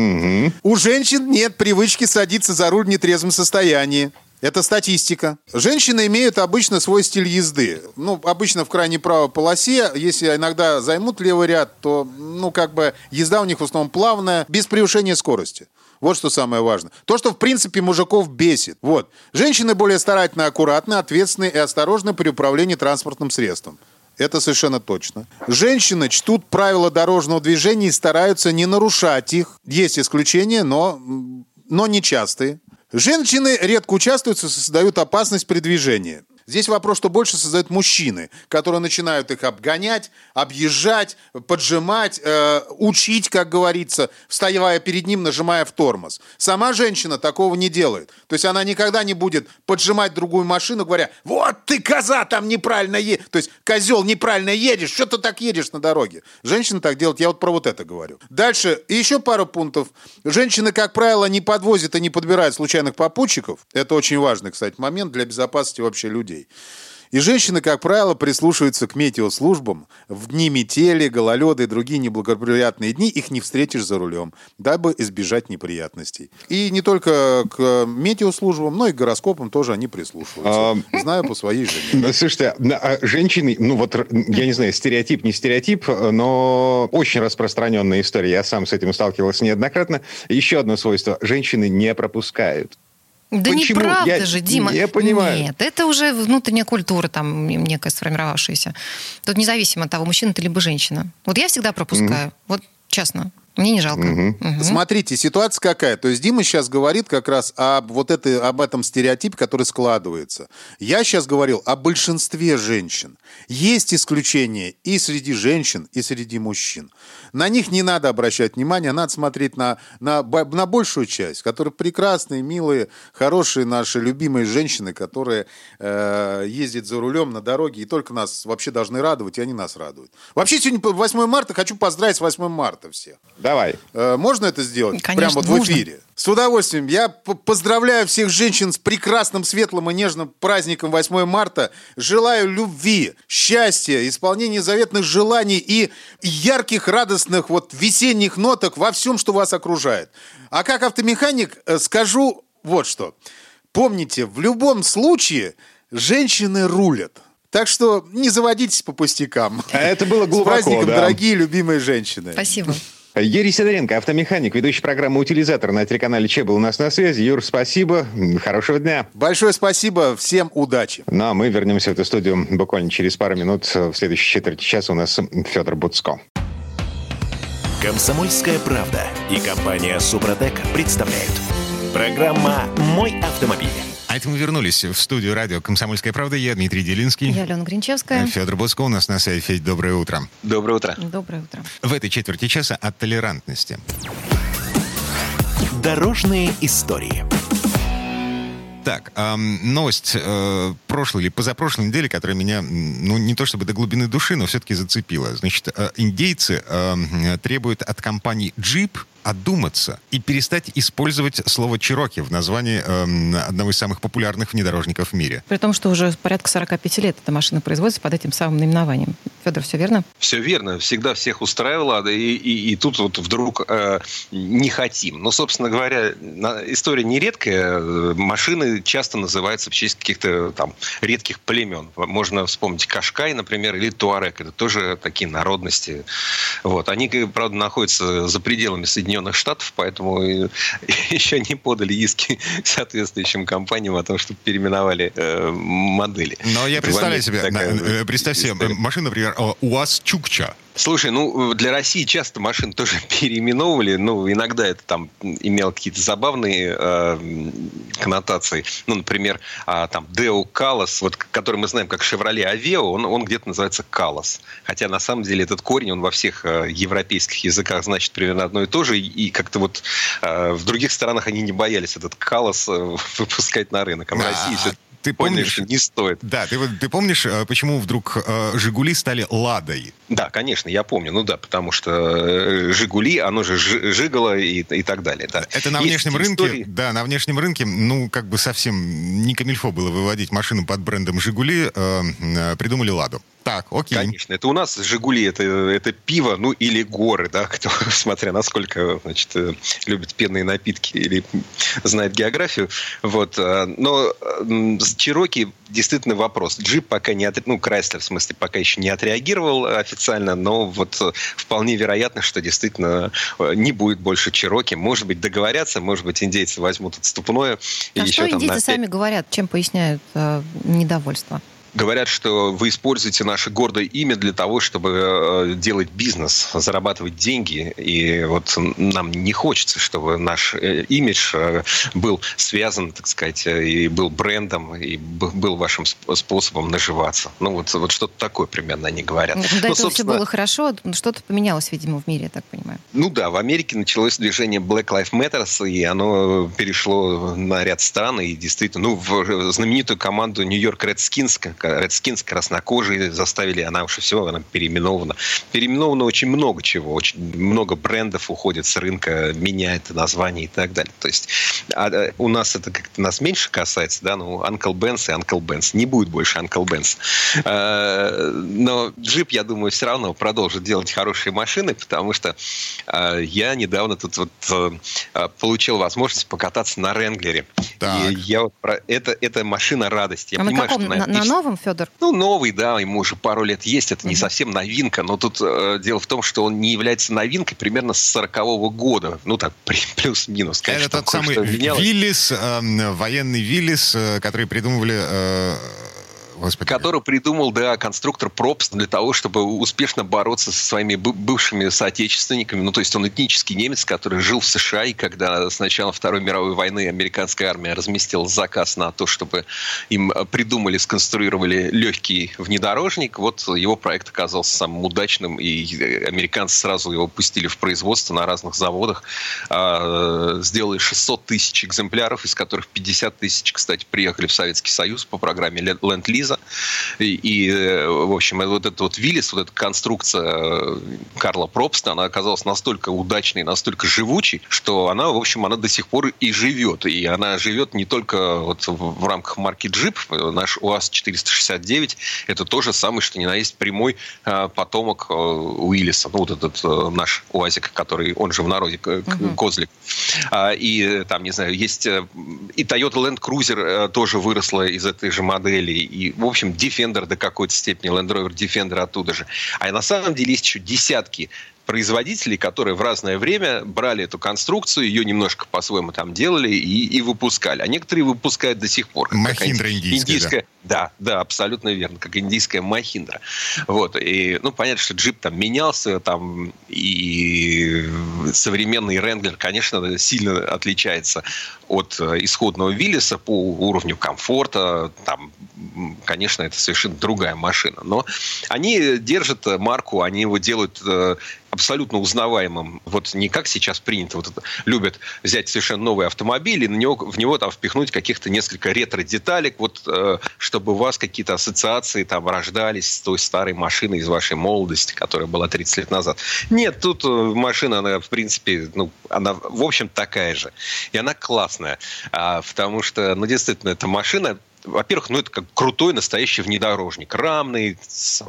[0.64, 4.12] У женщин нет привычки садиться за руль в нетрезвом состоянии.
[4.44, 5.38] Это статистика.
[5.54, 7.82] Женщины имеют обычно свой стиль езды.
[7.96, 9.90] Ну, обычно в крайней правой полосе.
[9.96, 14.46] Если иногда займут левый ряд, то, ну, как бы езда у них в основном плавная,
[14.50, 15.70] без превышения скорости.
[16.02, 16.92] Вот что самое важное.
[17.06, 18.78] То, что, в принципе, мужиков бесит.
[18.82, 19.10] Вот.
[19.32, 23.80] Женщины более старательно, аккуратны, ответственны и осторожны при управлении транспортным средством.
[24.18, 25.26] Это совершенно точно.
[25.48, 29.58] Женщины чтут правила дорожного движения и стараются не нарушать их.
[29.66, 31.00] Есть исключения, но,
[31.70, 32.60] но не частые.
[32.94, 36.22] Женщины редко участвуют и создают опасность при движении.
[36.48, 43.50] Здесь вопрос, что больше создают мужчины, которые начинают их обгонять, объезжать, поджимать, э, учить, как
[43.50, 46.20] говорится, вставая перед ним, нажимая в тормоз.
[46.38, 48.12] Сама женщина такого не делает.
[48.28, 52.98] То есть она никогда не будет поджимать другую машину, говоря, вот ты, коза, там неправильно
[52.98, 53.26] едешь.
[53.30, 56.24] То есть, козел, неправильно едешь, что ты так едешь на дороге?
[56.44, 58.20] Женщина так делает, я вот про вот это говорю.
[58.30, 59.90] Дальше, еще пару пунктов.
[60.24, 63.66] Женщины, как правило, не подвозят и не подбирают случайных попутчиков.
[63.74, 66.33] Это очень важный, кстати, момент для безопасности вообще людей.
[67.14, 69.86] И женщины, как правило, прислушиваются к метеослужбам.
[70.08, 75.48] В дни метели, гололеда и другие неблагоприятные дни их не встретишь за рулем, дабы избежать
[75.48, 76.32] неприятностей.
[76.50, 80.84] И не только к метеослужбам, но и к гороскопам тоже они прислушиваются.
[81.02, 82.12] Знаю по своей жене.
[82.14, 88.02] Слушайте, а, а женщины, ну вот, я не знаю, стереотип, не стереотип, но очень распространенная
[88.02, 88.32] история.
[88.32, 90.02] Я сам с этим сталкивался неоднократно.
[90.30, 91.20] Еще одно свойство.
[91.22, 92.80] Женщины не пропускают.
[93.42, 93.80] Да Почему?
[93.82, 94.72] неправда Я же, Дима.
[94.72, 95.42] не понимаю.
[95.42, 98.74] Нет, это уже внутренняя культура там некая сформировавшаяся.
[99.26, 101.08] Тут независимо от того, мужчина ты либо женщина.
[101.26, 102.32] Вот я всегда пропускаю.
[102.48, 103.32] Вот честно.
[103.56, 104.02] Мне не жалко.
[104.02, 104.64] Мгм.
[104.64, 105.96] Смотрите, ситуация какая.
[105.96, 110.48] То есть Дима сейчас говорит как раз об вот этой, об этом стереотипе, который складывается.
[110.80, 113.18] Я сейчас говорил о большинстве женщин.
[113.48, 116.92] Есть исключения и среди женщин, и среди мужчин.
[117.32, 122.42] На них не надо обращать внимание, надо смотреть на, на, на большую часть, которые прекрасные,
[122.42, 125.46] милые, хорошие наши любимые женщины, которые
[125.80, 129.78] э, ездят за рулем на дороге и только нас вообще должны радовать, и они нас
[129.78, 130.12] радуют.
[130.34, 133.18] Вообще сегодня 8 марта, хочу поздравить с 8 марта всех.
[133.44, 133.76] Давай.
[133.94, 135.02] Э, Можно это сделать?
[135.04, 135.66] Конечно, Прямо вот нужно.
[135.66, 136.00] в эфире.
[136.16, 136.88] С удовольствием.
[136.88, 141.72] Я поздравляю всех женщин с прекрасным, светлым и нежным праздником 8 марта.
[141.98, 149.34] Желаю любви, счастья, исполнения заветных желаний и ярких, радостных вот весенних ноток во всем, что
[149.34, 150.10] вас окружает.
[150.50, 153.14] А как автомеханик э, скажу вот что.
[153.74, 155.56] Помните, в любом случае
[155.92, 157.20] женщины рулят.
[157.50, 159.62] Так что не заводитесь по пустякам.
[159.72, 160.96] А это было С глубоко, праздником, да.
[160.98, 162.34] дорогие любимые женщины.
[162.34, 162.74] Спасибо.
[163.16, 167.22] Юрий Сидоренко, автомеханик, ведущий программы «Утилизатор» на телеканале Че был у нас на связи.
[167.22, 168.08] Юр, спасибо.
[168.44, 169.08] Хорошего дня.
[169.14, 171.04] Большое спасибо, всем удачи.
[171.06, 173.66] Ну, а мы вернемся в эту студию буквально через пару минут.
[173.76, 176.20] В следующей четверти часа у нас Федор Буцко.
[177.84, 181.34] Комсомольская правда и компания Супротек представляют.
[181.94, 182.64] Программа
[182.96, 183.93] «Мой автомобиль».
[184.14, 186.36] А это мы вернулись в студию радио «Комсомольская правда».
[186.36, 187.32] Я Дмитрий Делинский.
[187.32, 188.28] Я Алена Гринчевская.
[188.28, 189.40] Федор Боско у нас на связи.
[189.40, 190.30] Федь, доброе утро.
[190.44, 190.96] Доброе утро.
[191.00, 191.64] Доброе утро.
[191.82, 193.80] В этой четверти часа о толерантности.
[195.82, 197.26] Дорожные истории.
[198.84, 203.74] Так, ам, новость э, прошлой или позапрошлой недели, которая меня, ну, не то чтобы до
[203.74, 205.36] глубины души, но все-таки зацепила.
[205.36, 208.92] Значит, э, индейцы э, требуют от компании Jeep
[209.24, 215.14] одуматься и перестать использовать слово «чероки» в названии эм, одного из самых популярных внедорожников в
[215.14, 215.44] мире.
[215.48, 219.16] При том, что уже порядка 45 лет эта машина производится под этим самым наименованием.
[219.44, 220.04] Федор, все верно?
[220.20, 224.00] Все верно, всегда всех устраивало, да и, и, и тут вот вдруг э,
[224.32, 225.22] не хотим.
[225.22, 227.80] Но, собственно говоря, на- история нередкая.
[227.80, 231.90] Э, Машины часто называются в честь каких-то там редких племен.
[231.96, 234.42] Можно вспомнить Кашкай, например, или Туарек.
[234.42, 236.04] Это тоже такие народности.
[236.64, 236.90] Вот.
[236.90, 240.22] Они, правда, находятся за пределами Соединенных Штатов, поэтому
[241.10, 246.38] еще не подали иски соответствующим компаниям о том, чтобы переименовали э, модели.
[246.54, 248.74] Но я представляю себе, такая э, представь себе, история.
[248.76, 250.56] машина, например, например, э, УАЗ Чукча.
[250.76, 253.96] Слушай, ну, для России часто машин тоже переименовывали.
[253.96, 257.52] Ну, иногда это там имело какие-то забавные э,
[258.00, 258.66] коннотации.
[258.88, 263.24] Ну, например, э, там Део Калос, вот, который мы знаем как Chevrolet Aveo, он, он
[263.26, 264.42] где-то называется Калос.
[264.64, 268.64] Хотя, на самом деле, этот корень, он во всех э, европейских языках значит примерно одно
[268.64, 268.98] и то же.
[268.98, 269.84] И как-то вот
[270.22, 274.12] э, в других странах они не боялись этот Калос э, выпускать на рынок.
[274.12, 276.20] А в России все ты поняли, помнишь, что не стоит.
[276.22, 279.94] Да, ты, ты помнишь, э, почему вдруг э, «Жигули» стали «Ладой»?
[280.16, 281.12] Да, конечно, я помню.
[281.12, 285.28] Ну да, потому что э, «Жигули», оно же жи- «Жигало» и, и так далее.
[285.32, 285.46] Да.
[285.52, 289.34] Это на Есть внешнем рынке, истории- да, на внешнем рынке, ну, как бы совсем не
[289.34, 293.22] камильфо было выводить машину под брендом «Жигули», э, э, придумали «Ладу».
[293.44, 293.98] Так, окей.
[293.98, 299.00] Конечно, это у нас «Жигули» это, это пиво, ну или горы, да, кто, смотря насколько,
[299.04, 299.54] значит, э,
[299.86, 301.24] любит пенные напитки или
[301.84, 302.70] знает географию.
[303.02, 303.38] Вот.
[303.38, 304.14] Но
[304.80, 306.60] с Чироки действительно вопрос.
[306.60, 310.03] Джип пока не, отре- ну, Крайслер, в смысле, пока еще не отреагировал официально,
[310.36, 314.76] но вот э, вполне вероятно, что действительно э, не будет больше Чироки.
[314.76, 317.58] Может быть, договорятся, может быть, индейцы возьмут отступное.
[317.94, 321.42] и А еще что там на индейцы сами говорят, чем поясняют э, недовольство?
[321.74, 324.90] Говорят, что вы используете наше гордое имя для того, чтобы
[325.52, 327.74] э, делать бизнес, зарабатывать деньги.
[327.78, 331.64] И вот нам не хочется, чтобы наш э, имидж э,
[331.96, 337.32] был связан, так сказать, и был брендом, и был вашим сп- способом наживаться.
[337.40, 339.38] Ну вот, вот что-то такое примерно они говорят.
[339.38, 342.44] До Ну, этого все собственно, было хорошо, но что-то поменялось, видимо, в мире, я так
[342.46, 342.80] понимаю.
[342.94, 348.22] Ну да, в Америке началось движение Black Lives Matter, и оно перешло на ряд стран,
[348.22, 354.42] и действительно, ну, в знаменитую команду Нью-Йорк Redskins, Redskins краснокожие заставили, она уже все, она
[354.52, 355.16] переименована.
[355.52, 360.94] Переименовано очень много чего, очень много брендов уходит с рынка, меняет название и так далее.
[361.00, 361.28] То есть
[361.76, 365.40] а, э, у нас это как-то нас меньше касается, да, ну, Uncle Benz и Uncle
[365.40, 365.72] Benz.
[365.74, 366.98] Не будет больше Uncle Benz.
[367.46, 372.36] Э, Но джип, я думаю, все равно продолжит делать хорошие машины, потому что
[372.88, 374.72] э, я недавно тут вот э,
[375.14, 377.46] э, получил возможность покататься на Ренглере.
[377.80, 378.12] Так.
[378.12, 378.80] И я вот про...
[378.88, 380.36] это, это машина радости.
[380.36, 380.82] Я а на понимаю, каком?
[380.86, 381.90] что На, на отлично- новом, Федор?
[382.00, 384.20] ну, новый, да, ему уже пару лет есть, это не Мгм.
[384.20, 388.02] совсем новинка, но тут э, дело в том, что он не является новинкой примерно с
[388.12, 388.36] 40
[388.76, 389.54] года, ну так,
[389.96, 391.36] плюс-минус, Это конечно, тот самый.
[391.46, 394.96] Виллис, э, военный Виллис, э, который придумывали...
[395.00, 395.56] э,
[396.38, 396.70] Господи.
[396.70, 402.62] который придумал, да, конструктор Пробст для того, чтобы успешно бороться со своими бы- бывшими соотечественниками.
[402.62, 406.22] Ну, то есть он этнический немец, который жил в США, и когда с начала Второй
[406.22, 409.46] мировой войны американская армия разместила заказ на то, чтобы
[409.90, 416.58] им э, придумали, сконструировали легкий внедорожник, вот его проект оказался самым удачным, и э, американцы
[416.58, 419.04] сразу его пустили в производство на разных заводах,
[419.50, 425.18] а, сделали 600 тысяч экземпляров, из которых 50 тысяч, кстати, приехали в Советский Союз по
[425.18, 425.62] программе
[426.24, 426.43] he's
[427.00, 430.78] И, и, э, в общем, вот этот вот Виллис, вот эта конструкция э,
[431.18, 435.88] Карла Пробста, она оказалась настолько удачной, настолько живучей, что она, в общем, она до сих
[435.88, 436.86] пор и живет.
[436.86, 440.32] И она живет не только вот в, рамках марки Jeep.
[440.32, 446.10] Наш УАЗ-469 это тоже самый, что ни на есть, прямой э, потомок Уиллиса.
[446.12, 446.64] Ну, вот этот
[446.94, 448.80] наш УАЗик, который, он же в народе.
[449.38, 449.70] Козлик.
[450.32, 451.88] А, И там, не знаю, есть
[452.56, 455.72] и Toyota Land Cruiser тоже выросла из этой же модели.
[455.72, 459.26] И, в общем, Defender до какой-то степени, Land Rover Defender оттуда же.
[459.60, 461.30] А на самом деле есть еще десятки
[461.66, 467.02] производителей, которые в разное время брали эту конструкцию, ее немножко по-своему там делали и, и
[467.02, 467.62] выпускали.
[467.62, 469.14] А некоторые выпускают до сих пор.
[469.14, 473.20] Махиндра какая-нибудь индийская, да, да, абсолютно верно, как индийская Махиндра.
[473.68, 477.90] Вот, и, ну, понятно, что джип там менялся, там, и
[478.34, 481.24] современный Ренглер, конечно, сильно отличается
[481.68, 485.32] от э, исходного Виллиса по уровню комфорта, там,
[486.06, 488.06] конечно, это совершенно другая машина, но
[488.50, 491.16] они держат э, марку, они его делают э,
[491.54, 492.82] абсолютно узнаваемым.
[492.86, 496.96] Вот не как сейчас принято, вот это, любят взять совершенно новый автомобиль и на него,
[496.96, 502.28] в него там впихнуть каких-то несколько ретро-деталек, вот, э, чтобы у вас какие-то ассоциации там
[502.28, 506.18] рождались с той старой машиной из вашей молодости, которая была 30 лет назад.
[506.50, 510.52] Нет, тут э, машина, она, в принципе, ну, она, в общем, такая же.
[510.92, 511.78] И она классная,
[512.12, 517.14] а, потому что, ну, действительно, эта машина, во-первых, ну это как крутой настоящий внедорожник.
[517.14, 518.24] Рамный, с,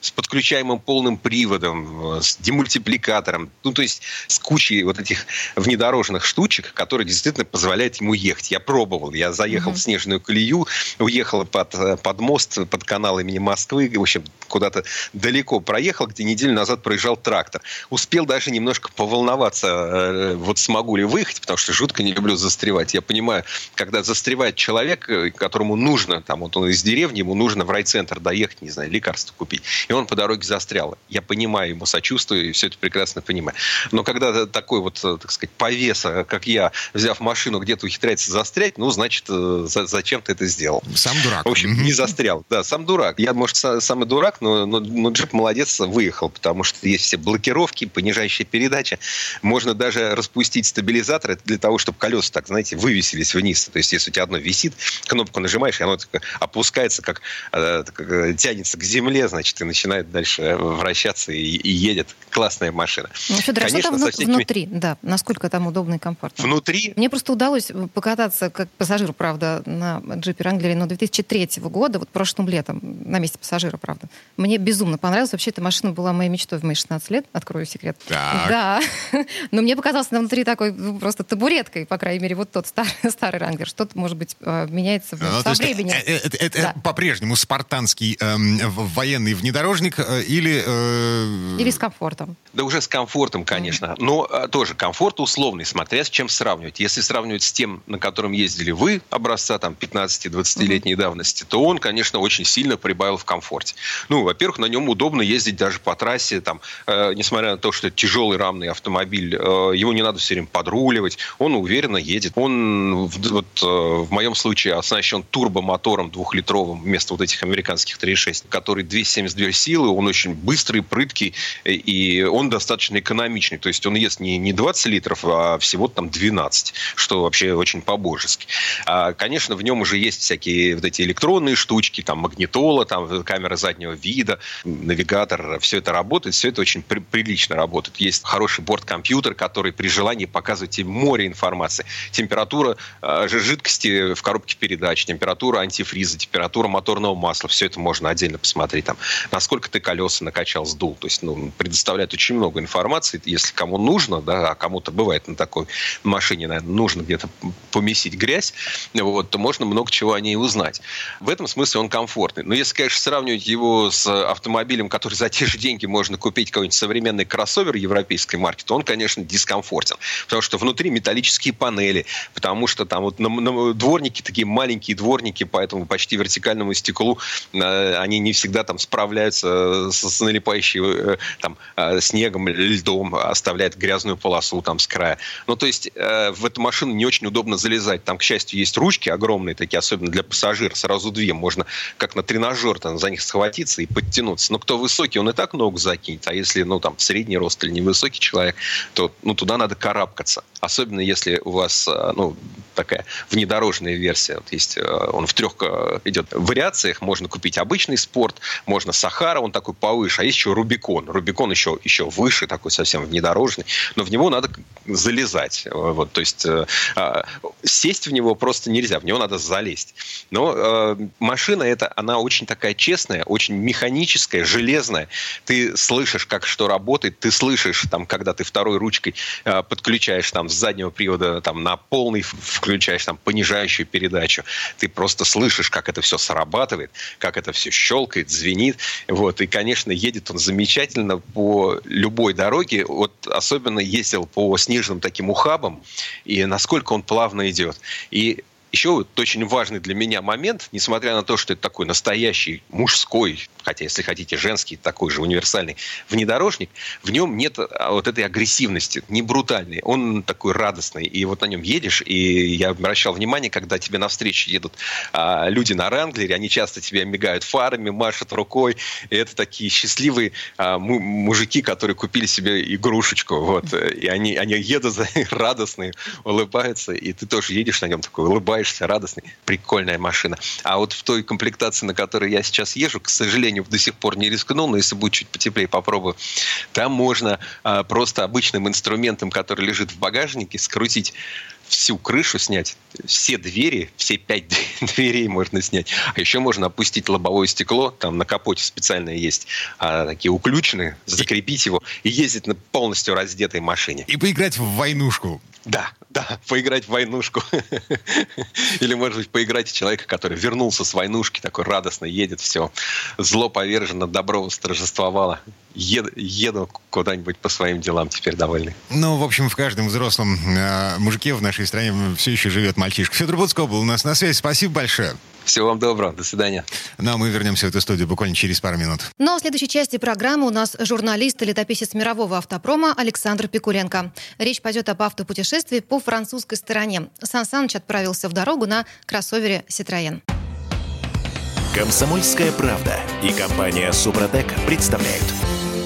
[0.00, 3.50] с подключаемым полным приводом, э, с демультипликатором.
[3.64, 8.50] Ну, то есть с кучей вот этих внедорожных штучек, которые действительно позволяют ему ехать.
[8.50, 9.12] Я пробовал.
[9.12, 9.78] Я заехал Мгм.
[9.78, 10.66] в снежную колею,
[10.98, 13.90] уехал под, э, под мост, под канал имени Москвы.
[13.94, 17.62] В общем, куда-то далеко проехал, где неделю назад проезжал трактор.
[17.90, 22.94] Успел даже немножко поволноваться, э, вот смогу ли выехать, потому что жутко не люблю застревать.
[22.94, 23.44] Я понимаю,
[23.74, 28.20] когда застревает человек, которому ему нужно, там, вот он из деревни, ему нужно в райцентр
[28.20, 29.62] доехать, не знаю, лекарство купить.
[29.88, 30.96] И он по дороге застрял.
[31.08, 33.56] Я понимаю, ему сочувствую, и все это прекрасно понимаю.
[33.92, 38.78] Но когда такой вот, э, так сказать, повеса, как я, взяв машину, где-то ухитряется застрять,
[38.78, 40.82] ну, значит, э, зачем ты это сделал?
[40.94, 41.44] Сам дурак.
[41.44, 42.44] В общем, не застрял.
[42.50, 43.18] Да, сам дурак.
[43.18, 47.86] Я, может, самый дурак, но, но, но джип молодец, выехал, потому что есть все блокировки,
[47.86, 48.98] понижающая передача.
[49.42, 53.66] Можно даже распустить стабилизатор для того, чтобы колеса, так, знаете, вывесились вниз.
[53.72, 54.74] То есть, если у тебя одно висит,
[55.06, 57.20] кнопку нажимаешь, и оно так опускается, как,
[57.52, 62.14] э, как э, тянется к земле, значит, и начинает дальше вращаться и, и едет.
[62.30, 63.08] Классная машина.
[63.28, 64.34] Ну, Федор, Конечно, а что там всякими...
[64.34, 64.66] внутри?
[64.66, 66.44] Да, насколько там удобно и комфортно?
[66.44, 66.92] Внутри?
[66.96, 72.48] Мне просто удалось покататься как пассажир, правда, на джипе Wrangler, но 2003 года, вот прошлым
[72.48, 74.08] летом, на месте пассажира, правда.
[74.36, 75.32] Мне безумно понравилось.
[75.32, 77.96] Вообще, эта машина была моей мечтой в мои 16 лет, открою секрет.
[78.06, 78.48] Так.
[78.48, 78.80] Да.
[79.50, 83.40] Но мне показалось внутри такой ну, просто табуреткой, по крайней мере, вот тот старый, старый
[83.40, 83.66] Wrangler.
[83.66, 85.94] Что-то, может быть, э, меняется ну, со временем.
[86.06, 86.74] Это, это, да.
[86.82, 90.62] по-прежнему спартанский эм, военный внедорожник э, или...
[90.66, 91.56] Э...
[91.58, 92.36] Или с комфортом.
[92.52, 93.86] Да уже с комфортом, конечно.
[93.86, 93.96] Mm-hmm.
[93.98, 96.80] Но э, тоже комфорт условный, смотря с чем сравнивать.
[96.80, 100.96] Если сравнивать с тем, на котором ездили вы, образца там 15-20-летней mm-hmm.
[100.96, 103.74] давности, то он, конечно, очень сильно прибавил в комфорте.
[104.08, 107.88] Ну, во-первых, на нем удобно ездить даже по трассе, там, э, несмотря на то, что
[107.88, 112.32] это тяжелый рамный автомобиль, э, его не надо все время подруливать, он уверенно едет.
[112.36, 118.82] Он, вот, э, в моем случае, оснащен турбомотором двухлитровым вместо вот этих американских 3.6, который
[118.82, 123.58] 272 силы, он очень быстрый, прыткий, и он достаточно экономичный.
[123.58, 127.80] То есть он ест не, не 20 литров, а всего там 12, что вообще очень
[127.80, 128.48] по-божески.
[128.86, 133.54] А, конечно, в нем уже есть всякие вот эти электронные штучки, там магнитола, там камера
[133.56, 137.98] заднего вида, навигатор, все это работает, все это очень при, прилично работает.
[137.98, 141.86] Есть хороший борт-компьютер, который при желании показывает тебе море информации.
[142.10, 148.38] Температура э, жидкости в коробке передач, температура антифриза, температура моторного масла, все это можно отдельно
[148.38, 148.86] посмотреть.
[148.86, 148.96] Там,
[149.30, 150.96] насколько ты колеса накачал, сдул.
[150.98, 155.34] То есть ну, предоставляет очень много информации, если кому нужно, да, а кому-то бывает на
[155.34, 155.66] такой
[156.02, 157.28] машине, наверное, нужно где-то
[157.70, 158.54] помесить грязь,
[158.94, 160.80] вот, то можно много чего о ней узнать.
[161.20, 162.44] В этом смысле он комфортный.
[162.44, 166.74] Но если, конечно, сравнивать его с автомобилем, который за те же деньги можно купить какой-нибудь
[166.74, 169.96] современный кроссовер европейской марки, то он, конечно, дискомфортен.
[170.24, 175.25] Потому что внутри металлические панели, потому что там вот на, на, дворники такие маленькие дворники,
[175.32, 177.18] поэтому почти вертикальному стеклу
[177.52, 183.76] э, они не всегда там справляются с, с налипающей э, там э, снегом, льдом, оставляет
[183.76, 185.18] грязную полосу там с края.
[185.46, 188.04] Ну, то есть э, в эту машину не очень удобно залезать.
[188.04, 191.32] Там, к счастью, есть ручки огромные такие, особенно для пассажира, сразу две.
[191.32, 191.66] Можно
[191.98, 194.52] как на тренажер там, за них схватиться и подтянуться.
[194.52, 196.26] Но кто высокий, он и так ногу закинет.
[196.28, 198.56] А если, ну, там, средний рост или невысокий человек,
[198.94, 200.44] то, ну, туда надо карабкаться.
[200.66, 202.36] Особенно если у вас, э, ну,
[202.74, 204.34] такая внедорожная версия.
[204.34, 207.00] Вот есть, э, он в трех э, идет вариациях.
[207.00, 211.08] Можно купить обычный спорт, можно Сахара, он такой повыше, а есть еще Рубикон.
[211.08, 214.50] Рубикон еще, еще выше, такой совсем внедорожный, но в него надо
[214.86, 215.68] залезать.
[215.70, 216.46] Вот, то есть
[216.96, 217.24] а,
[217.62, 219.94] сесть в него просто нельзя, в него надо залезть.
[220.30, 225.08] Но машина эта, она очень такая честная, очень механическая, железная.
[225.44, 230.90] Ты слышишь, как что работает, ты слышишь, там, когда ты второй ручкой подключаешь там заднего
[230.90, 234.44] привода там на полный включаешь там понижающую передачу,
[234.78, 238.78] ты просто слышишь, как это все срабатывает, как это все щелкает, звенит.
[239.08, 239.40] Вот.
[239.40, 242.84] И, конечно, едет он замечательно по любой дороге.
[242.84, 245.82] Вот особенно ездил по снежным таким ухабам,
[246.24, 247.78] и насколько он плавно идет.
[248.10, 248.44] И
[248.76, 253.48] еще вот очень важный для меня момент, несмотря на то, что это такой настоящий мужской,
[253.64, 255.76] хотя, если хотите, женский, такой же универсальный
[256.10, 256.68] внедорожник,
[257.02, 259.80] в нем нет а, вот этой агрессивности, не брутальной.
[259.82, 261.06] Он такой радостный.
[261.06, 264.74] И вот на нем едешь, и я обращал внимание, когда тебе навстречу едут
[265.14, 268.76] а, люди на Ранглере, они часто тебе мигают фарами, машут рукой.
[269.08, 273.40] И это такие счастливые а, мужики, которые купили себе игрушечку.
[273.40, 273.72] Вот.
[273.72, 274.96] И они, они едут
[275.30, 280.38] радостные, улыбаются, и ты тоже едешь на нем такой, улыбаешься улыбаешься, радостный, прикольная машина.
[280.62, 284.16] А вот в той комплектации, на которой я сейчас езжу, к сожалению, до сих пор
[284.16, 286.16] не рискнул, но если будет чуть потеплее, попробую.
[286.72, 291.14] Там можно а, просто обычным инструментом, который лежит в багажнике, скрутить
[291.68, 294.44] всю крышу снять, все двери, все пять
[294.80, 295.88] дверей можно снять.
[296.14, 299.46] А еще можно опустить лобовое стекло, там на капоте специально есть
[299.78, 304.04] а, такие уключенные, закрепить его и ездить на полностью раздетой машине.
[304.06, 305.40] И поиграть в войнушку.
[305.66, 307.42] Да, да, поиграть в войнушку.
[308.80, 312.70] Или, может быть, поиграть в человека, который вернулся с войнушки, такой радостно едет, все,
[313.18, 315.40] зло повержено, добро восторжествовало.
[315.74, 318.74] Еду, еду куда-нибудь по своим делам теперь довольный.
[318.90, 322.76] Ну, в общем, в каждом взрослом э, мужике в нашей нашей стране все еще живет
[322.76, 323.14] мальчишка.
[323.14, 324.36] Федор Буцко был у нас на связи.
[324.36, 325.16] Спасибо большое.
[325.44, 326.12] Всего вам доброго.
[326.12, 326.64] До свидания.
[326.98, 329.00] Ну, а мы вернемся в эту студию буквально через пару минут.
[329.16, 334.12] Ну, а в следующей части программы у нас журналист и летописец мирового автопрома Александр Пикуленко.
[334.38, 337.08] Речь пойдет об автопутешествии по французской стороне.
[337.22, 340.22] Сан Саныч отправился в дорогу на кроссовере «Ситроен».
[341.74, 345.24] Комсомольская правда и компания «Супротек» представляют.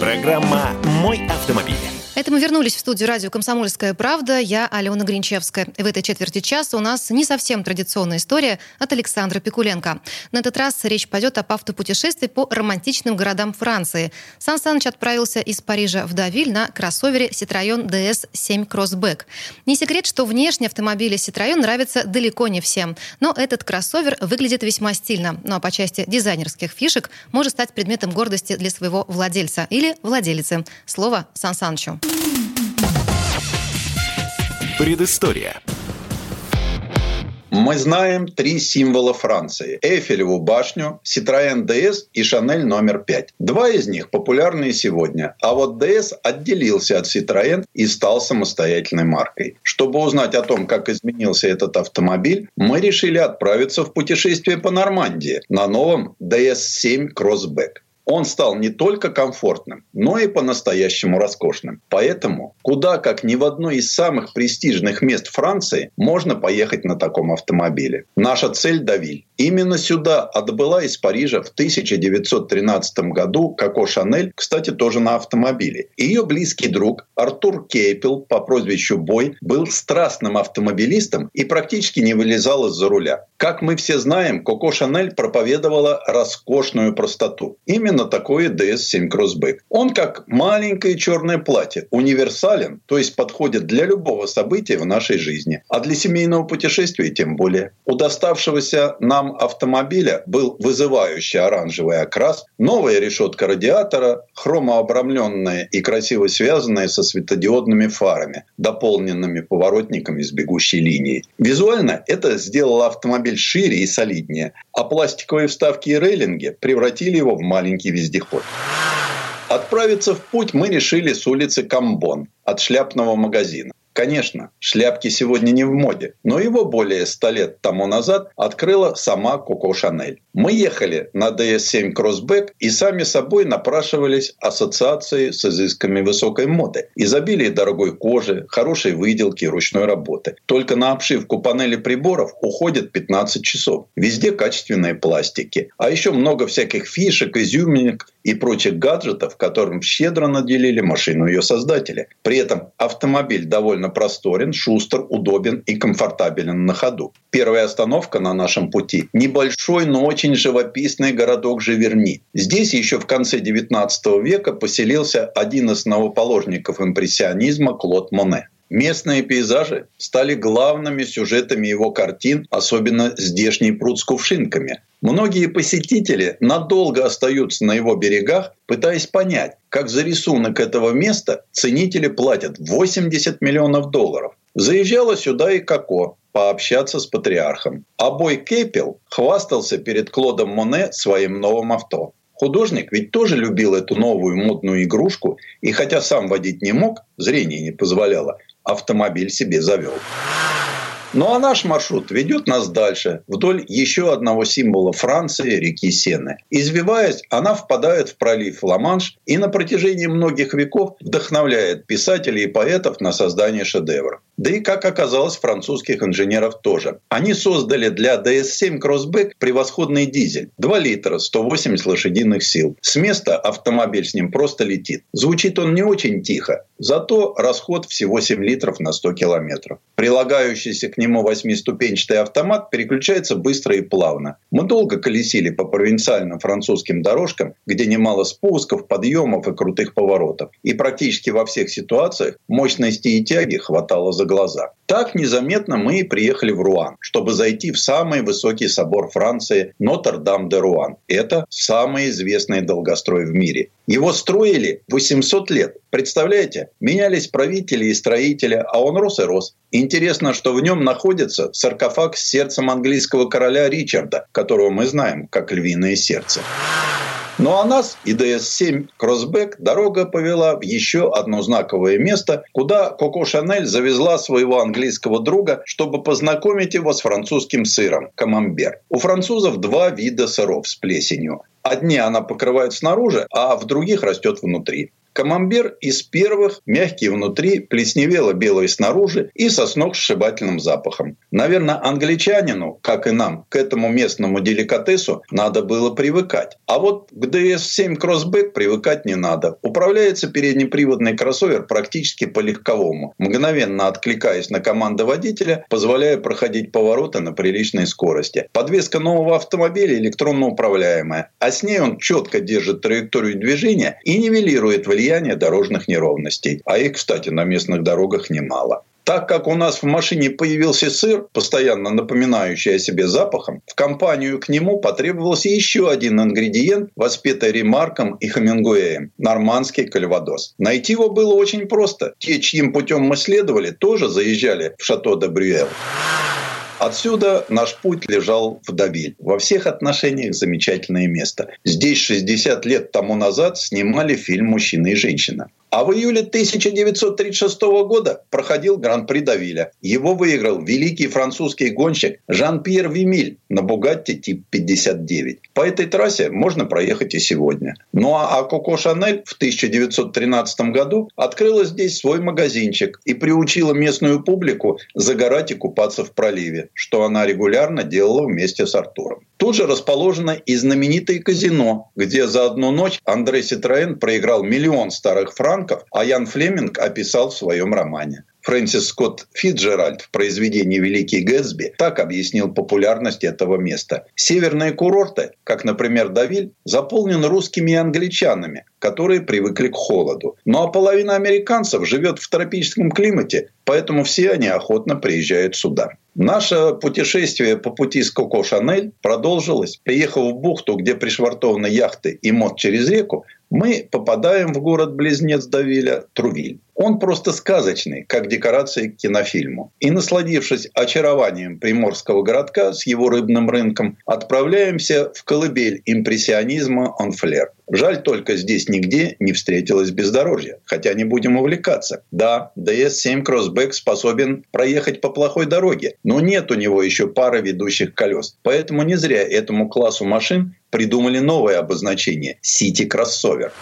[0.00, 1.99] Программа «Мой автомобиль».
[2.16, 4.40] Это мы вернулись в студию радио «Комсомольская правда».
[4.40, 5.68] Я Алена Гринчевская.
[5.78, 10.00] В этой четверти часа у нас не совсем традиционная история от Александра Пикуленко.
[10.32, 14.10] На этот раз речь пойдет об автопутешествии по романтичным городам Франции.
[14.40, 19.22] Сан Саныч отправился из Парижа в Давиль на кроссовере Citroёn DS7 Crossback.
[19.64, 22.96] Не секрет, что внешне автомобили Citroёn нравятся далеко не всем.
[23.20, 25.40] Но этот кроссовер выглядит весьма стильно.
[25.44, 30.64] Ну а по части дизайнерских фишек может стать предметом гордости для своего владельца или владелицы.
[30.86, 32.00] Слово Сан Санычу.
[34.80, 35.60] Предыстория.
[37.50, 39.78] Мы знаем три символа Франции.
[39.82, 43.34] Эйфелеву башню, Citroën DS и Шанель номер 5.
[43.38, 49.58] Два из них популярны сегодня, а вот DS отделился от Citroën и стал самостоятельной маркой.
[49.62, 55.42] Чтобы узнать о том, как изменился этот автомобиль, мы решили отправиться в путешествие по Нормандии
[55.50, 61.80] на новом DS7 Crossback он стал не только комфортным, но и по-настоящему роскошным.
[61.88, 67.32] Поэтому куда как ни в одно из самых престижных мест Франции можно поехать на таком
[67.32, 68.04] автомобиле.
[68.16, 69.26] Наша цель– Давиль.
[69.40, 75.88] Именно сюда отбыла из Парижа в 1913 году Коко Шанель, кстати, тоже на автомобиле.
[75.96, 82.66] Ее близкий друг Артур Кейпел по прозвищу Бой был страстным автомобилистом и практически не вылезал
[82.66, 83.24] из-за руля.
[83.38, 87.56] Как мы все знаем, Коко Шанель проповедовала роскошную простоту.
[87.64, 89.60] Именно такое DS7 Crossback.
[89.70, 95.62] Он как маленькое черное платье, универсален, то есть подходит для любого события в нашей жизни,
[95.70, 97.72] а для семейного путешествия тем более.
[97.86, 106.88] У доставшегося нам автомобиля был вызывающий оранжевый окрас, новая решетка радиатора, хромообрамленная и красиво связанная
[106.88, 111.24] со светодиодными фарами, дополненными поворотниками с бегущей линией.
[111.38, 117.40] Визуально это сделало автомобиль шире и солиднее, а пластиковые вставки и рейлинги превратили его в
[117.40, 118.42] маленький вездеход.
[119.48, 123.72] Отправиться в путь мы решили с улицы Камбон от шляпного магазина.
[123.92, 129.38] Конечно, шляпки сегодня не в моде, но его более ста лет тому назад открыла сама
[129.38, 130.20] Коко Шанель.
[130.32, 136.88] Мы ехали на DS7 Crossback и сами собой напрашивались ассоциации с изысками высокой моды.
[136.94, 140.36] Изобилие дорогой кожи, хорошей выделки и ручной работы.
[140.46, 143.86] Только на обшивку панели приборов уходит 15 часов.
[143.96, 145.70] Везде качественные пластики.
[145.78, 152.08] А еще много всяких фишек, изюминок и прочих гаджетов, которым щедро наделили машину ее создатели.
[152.22, 157.14] При этом автомобиль довольно просторен, шустр, удобен и комфортабелен на ходу.
[157.30, 162.22] Первая остановка на нашем пути– небольшой, но очень живописный городок Живерни.
[162.34, 163.88] Здесь еще в конце XIX
[164.22, 168.49] века поселился один из новоположников импрессионизма Клод Моне.
[168.70, 174.80] Местные пейзажи стали главными сюжетами его картин, особенно здешний пруд с кувшинками.
[175.02, 182.06] Многие посетители надолго остаются на его берегах, пытаясь понять, как за рисунок этого места ценители
[182.06, 184.34] платят 80 миллионов долларов.
[184.54, 187.84] Заезжала сюда и Коко пообщаться с патриархом.
[187.96, 192.12] А Бой Кепел хвастался перед Клодом Моне своим новым авто.
[192.34, 197.60] Художник ведь тоже любил эту новую модную игрушку, и хотя сам водить не мог, зрение
[197.60, 199.94] не позволяло, автомобиль себе завел.
[201.12, 206.36] Ну а наш маршрут ведет нас дальше, вдоль еще одного символа Франции, реки Сены.
[206.50, 213.00] Извиваясь, она впадает в пролив Ла-Манш и на протяжении многих веков вдохновляет писателей и поэтов
[213.00, 214.20] на создание шедевров.
[214.40, 217.00] Да и, как оказалось, французских инженеров тоже.
[217.10, 220.48] Они создали для DS7 Crossback превосходный дизель.
[220.56, 222.74] 2 литра, 180 лошадиных сил.
[222.80, 225.04] С места автомобиль с ним просто летит.
[225.12, 229.78] Звучит он не очень тихо, зато расход всего 7 литров на 100 километров.
[229.94, 234.38] Прилагающийся к нему восьмиступенчатый автомат переключается быстро и плавно.
[234.50, 240.48] Мы долго колесили по провинциальным французским дорожкам, где немало спусков, подъемов и крутых поворотов.
[240.62, 244.70] И практически во всех ситуациях мощности и тяги хватало за глаза.
[244.86, 250.96] Так незаметно мы и приехали в Руан, чтобы зайти в самый высокий собор Франции Нотр-Дам-де-Руан.
[251.08, 253.70] Это самый известный долгострой в мире.
[253.90, 255.76] Его строили 800 лет.
[255.90, 256.68] Представляете?
[256.78, 259.56] Менялись правители и строители, а он рос и рос.
[259.72, 265.50] Интересно, что в нем находится саркофаг с сердцем английского короля Ричарда, которого мы знаем как
[265.50, 266.40] львиное сердце.
[267.38, 273.24] Ну а нас и DS7 Кроссбэк дорога повела в еще одно знаковое место, куда Коко
[273.24, 278.82] Шанель завезла своего английского друга, чтобы познакомить его с французским сыром– камамбер.
[278.88, 281.42] У французов два вида сыров с плесенью.
[281.62, 284.92] Одни она покрывает снаружи, а в других растет внутри.
[285.12, 291.16] Камамбер из первых, мягкий внутри, плесневело-белый снаружи и со сногсшибательным запахом.
[291.30, 296.58] Наверное, англичанину, как и нам, к этому местному деликатесу надо было привыкать.
[296.66, 299.58] А вот к DS7 Crossback привыкать не надо.
[299.62, 307.32] Управляется переднеприводный кроссовер практически по легковому, мгновенно откликаясь на команды водителя, позволяя проходить повороты на
[307.32, 308.48] приличной скорости.
[308.52, 314.86] Подвеска нового автомобиля электронно управляемая, а с ней он четко держит траекторию движения и нивелирует
[314.86, 316.60] влияние влияние дорожных неровностей.
[316.66, 318.82] А их, кстати, на местных дорогах немало.
[319.04, 324.38] Так как у нас в машине появился сыр, постоянно напоминающий о себе запахом, в компанию
[324.38, 330.54] к нему потребовался еще один ингредиент, воспетый Ремарком и Хамингуэем– нормандский кальвадос.
[330.58, 332.12] Найти его было очень просто.
[332.18, 335.68] Те, чьим путем мы следовали, тоже заезжали в Шато де Брюэл.
[336.80, 339.14] Отсюда наш путь лежал в Давиль.
[339.18, 341.50] Во всех отношениях замечательное место.
[341.62, 345.50] Здесь 60 лет тому назад снимали фильм «Мужчина и женщина».
[345.70, 349.70] А в июле 1936 года проходил Гран-при Давиля.
[349.80, 355.38] Его выиграл великий французский гонщик Жан-Пьер Вимиль на Бугатти тип 59.
[355.54, 357.76] По этой трассе можно проехать и сегодня.
[357.92, 364.80] Ну а Коко Шанель в 1913 году открыла здесь свой магазинчик и приучила местную публику
[364.94, 369.20] загорать и купаться в проливе, что она регулярно делала вместе с Артуром.
[369.36, 375.34] Тут же расположено и знаменитое казино, где за одну ночь Андрей Ситроен проиграл миллион старых
[375.34, 375.59] франков,
[375.92, 378.24] а Ян Флеминг описал в своем романе.
[378.42, 384.06] Фрэнсис Скотт Фитджеральд в произведении «Великий Гэтсби» так объяснил популярность этого места.
[384.14, 390.36] Северные курорты, как, например, Давиль, заполнены русскими и англичанами, которые привыкли к холоду.
[390.46, 395.96] Ну а половина американцев живет в тропическом климате, поэтому все они охотно приезжают сюда.
[396.14, 399.80] Наше путешествие по пути с Коко Шанель продолжилось.
[399.84, 406.04] Приехав в бухту, где пришвартованы яхты и мост через реку, мы попадаем в город-близнец Давиля
[406.14, 406.60] Трувиль.
[406.74, 409.70] Он просто сказочный, как декорации к кинофильму.
[409.80, 417.52] И насладившись очарованием приморского городка с его рыбным рынком, отправляемся в колыбель импрессионизма «Онфлер».
[417.70, 422.02] Жаль только здесь нигде не встретилось бездорожье, хотя не будем увлекаться.
[422.10, 427.94] Да, DS7 Crossback способен проехать по плохой дороге, но нет у него еще пары ведущих
[427.94, 428.38] колес.
[428.42, 433.52] Поэтому не зря этому классу машин придумали новое обозначение– Crossover.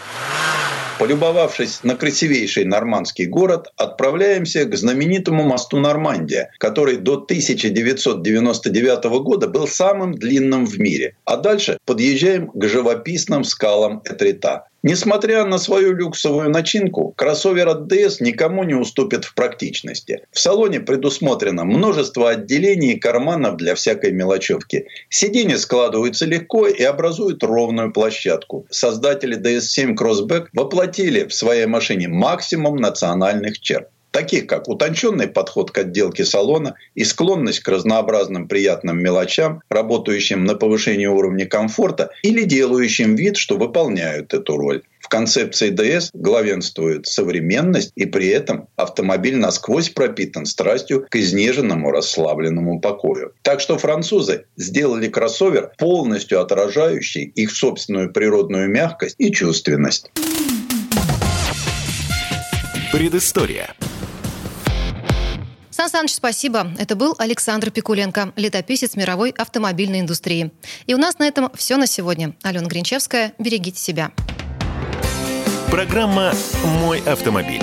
[0.98, 9.68] Полюбовавшись на красивейший нормандский город, отправляемся к знаменитому мосту Нормандия, который до 1999 года был
[9.68, 11.14] самым длинным в мире.
[11.24, 14.67] А дальше подъезжаем к живописным скалам Этрита.
[14.88, 20.22] Несмотря на свою люксовую начинку, кроссовер от DS никому не уступит в практичности.
[20.32, 24.86] В салоне предусмотрено множество отделений и карманов для всякой мелочевки.
[25.10, 28.66] Сиденья складываются легко и образуют ровную площадку.
[28.70, 35.78] Создатели DS7 Crossback воплотили в своей машине максимум национальных черт таких как утонченный подход к
[35.78, 43.14] отделке салона и склонность к разнообразным приятным мелочам, работающим на повышение уровня комфорта или делающим
[43.14, 44.82] вид, что выполняют эту роль.
[45.00, 52.78] В концепции DS главенствует современность, и при этом автомобиль насквозь пропитан страстью к изнеженному расслабленному
[52.78, 53.32] покою.
[53.40, 60.10] Так что французы сделали кроссовер, полностью отражающий их собственную природную мягкость и чувственность.
[62.92, 63.74] Предыстория.
[65.78, 66.72] Сан Саныч, спасибо.
[66.76, 70.50] Это был Александр Пикуленко, летописец мировой автомобильной индустрии.
[70.88, 72.34] И у нас на этом все на сегодня.
[72.42, 74.10] Алена Гринчевская, берегите себя.
[75.70, 76.32] Программа
[76.64, 77.62] «Мой автомобиль».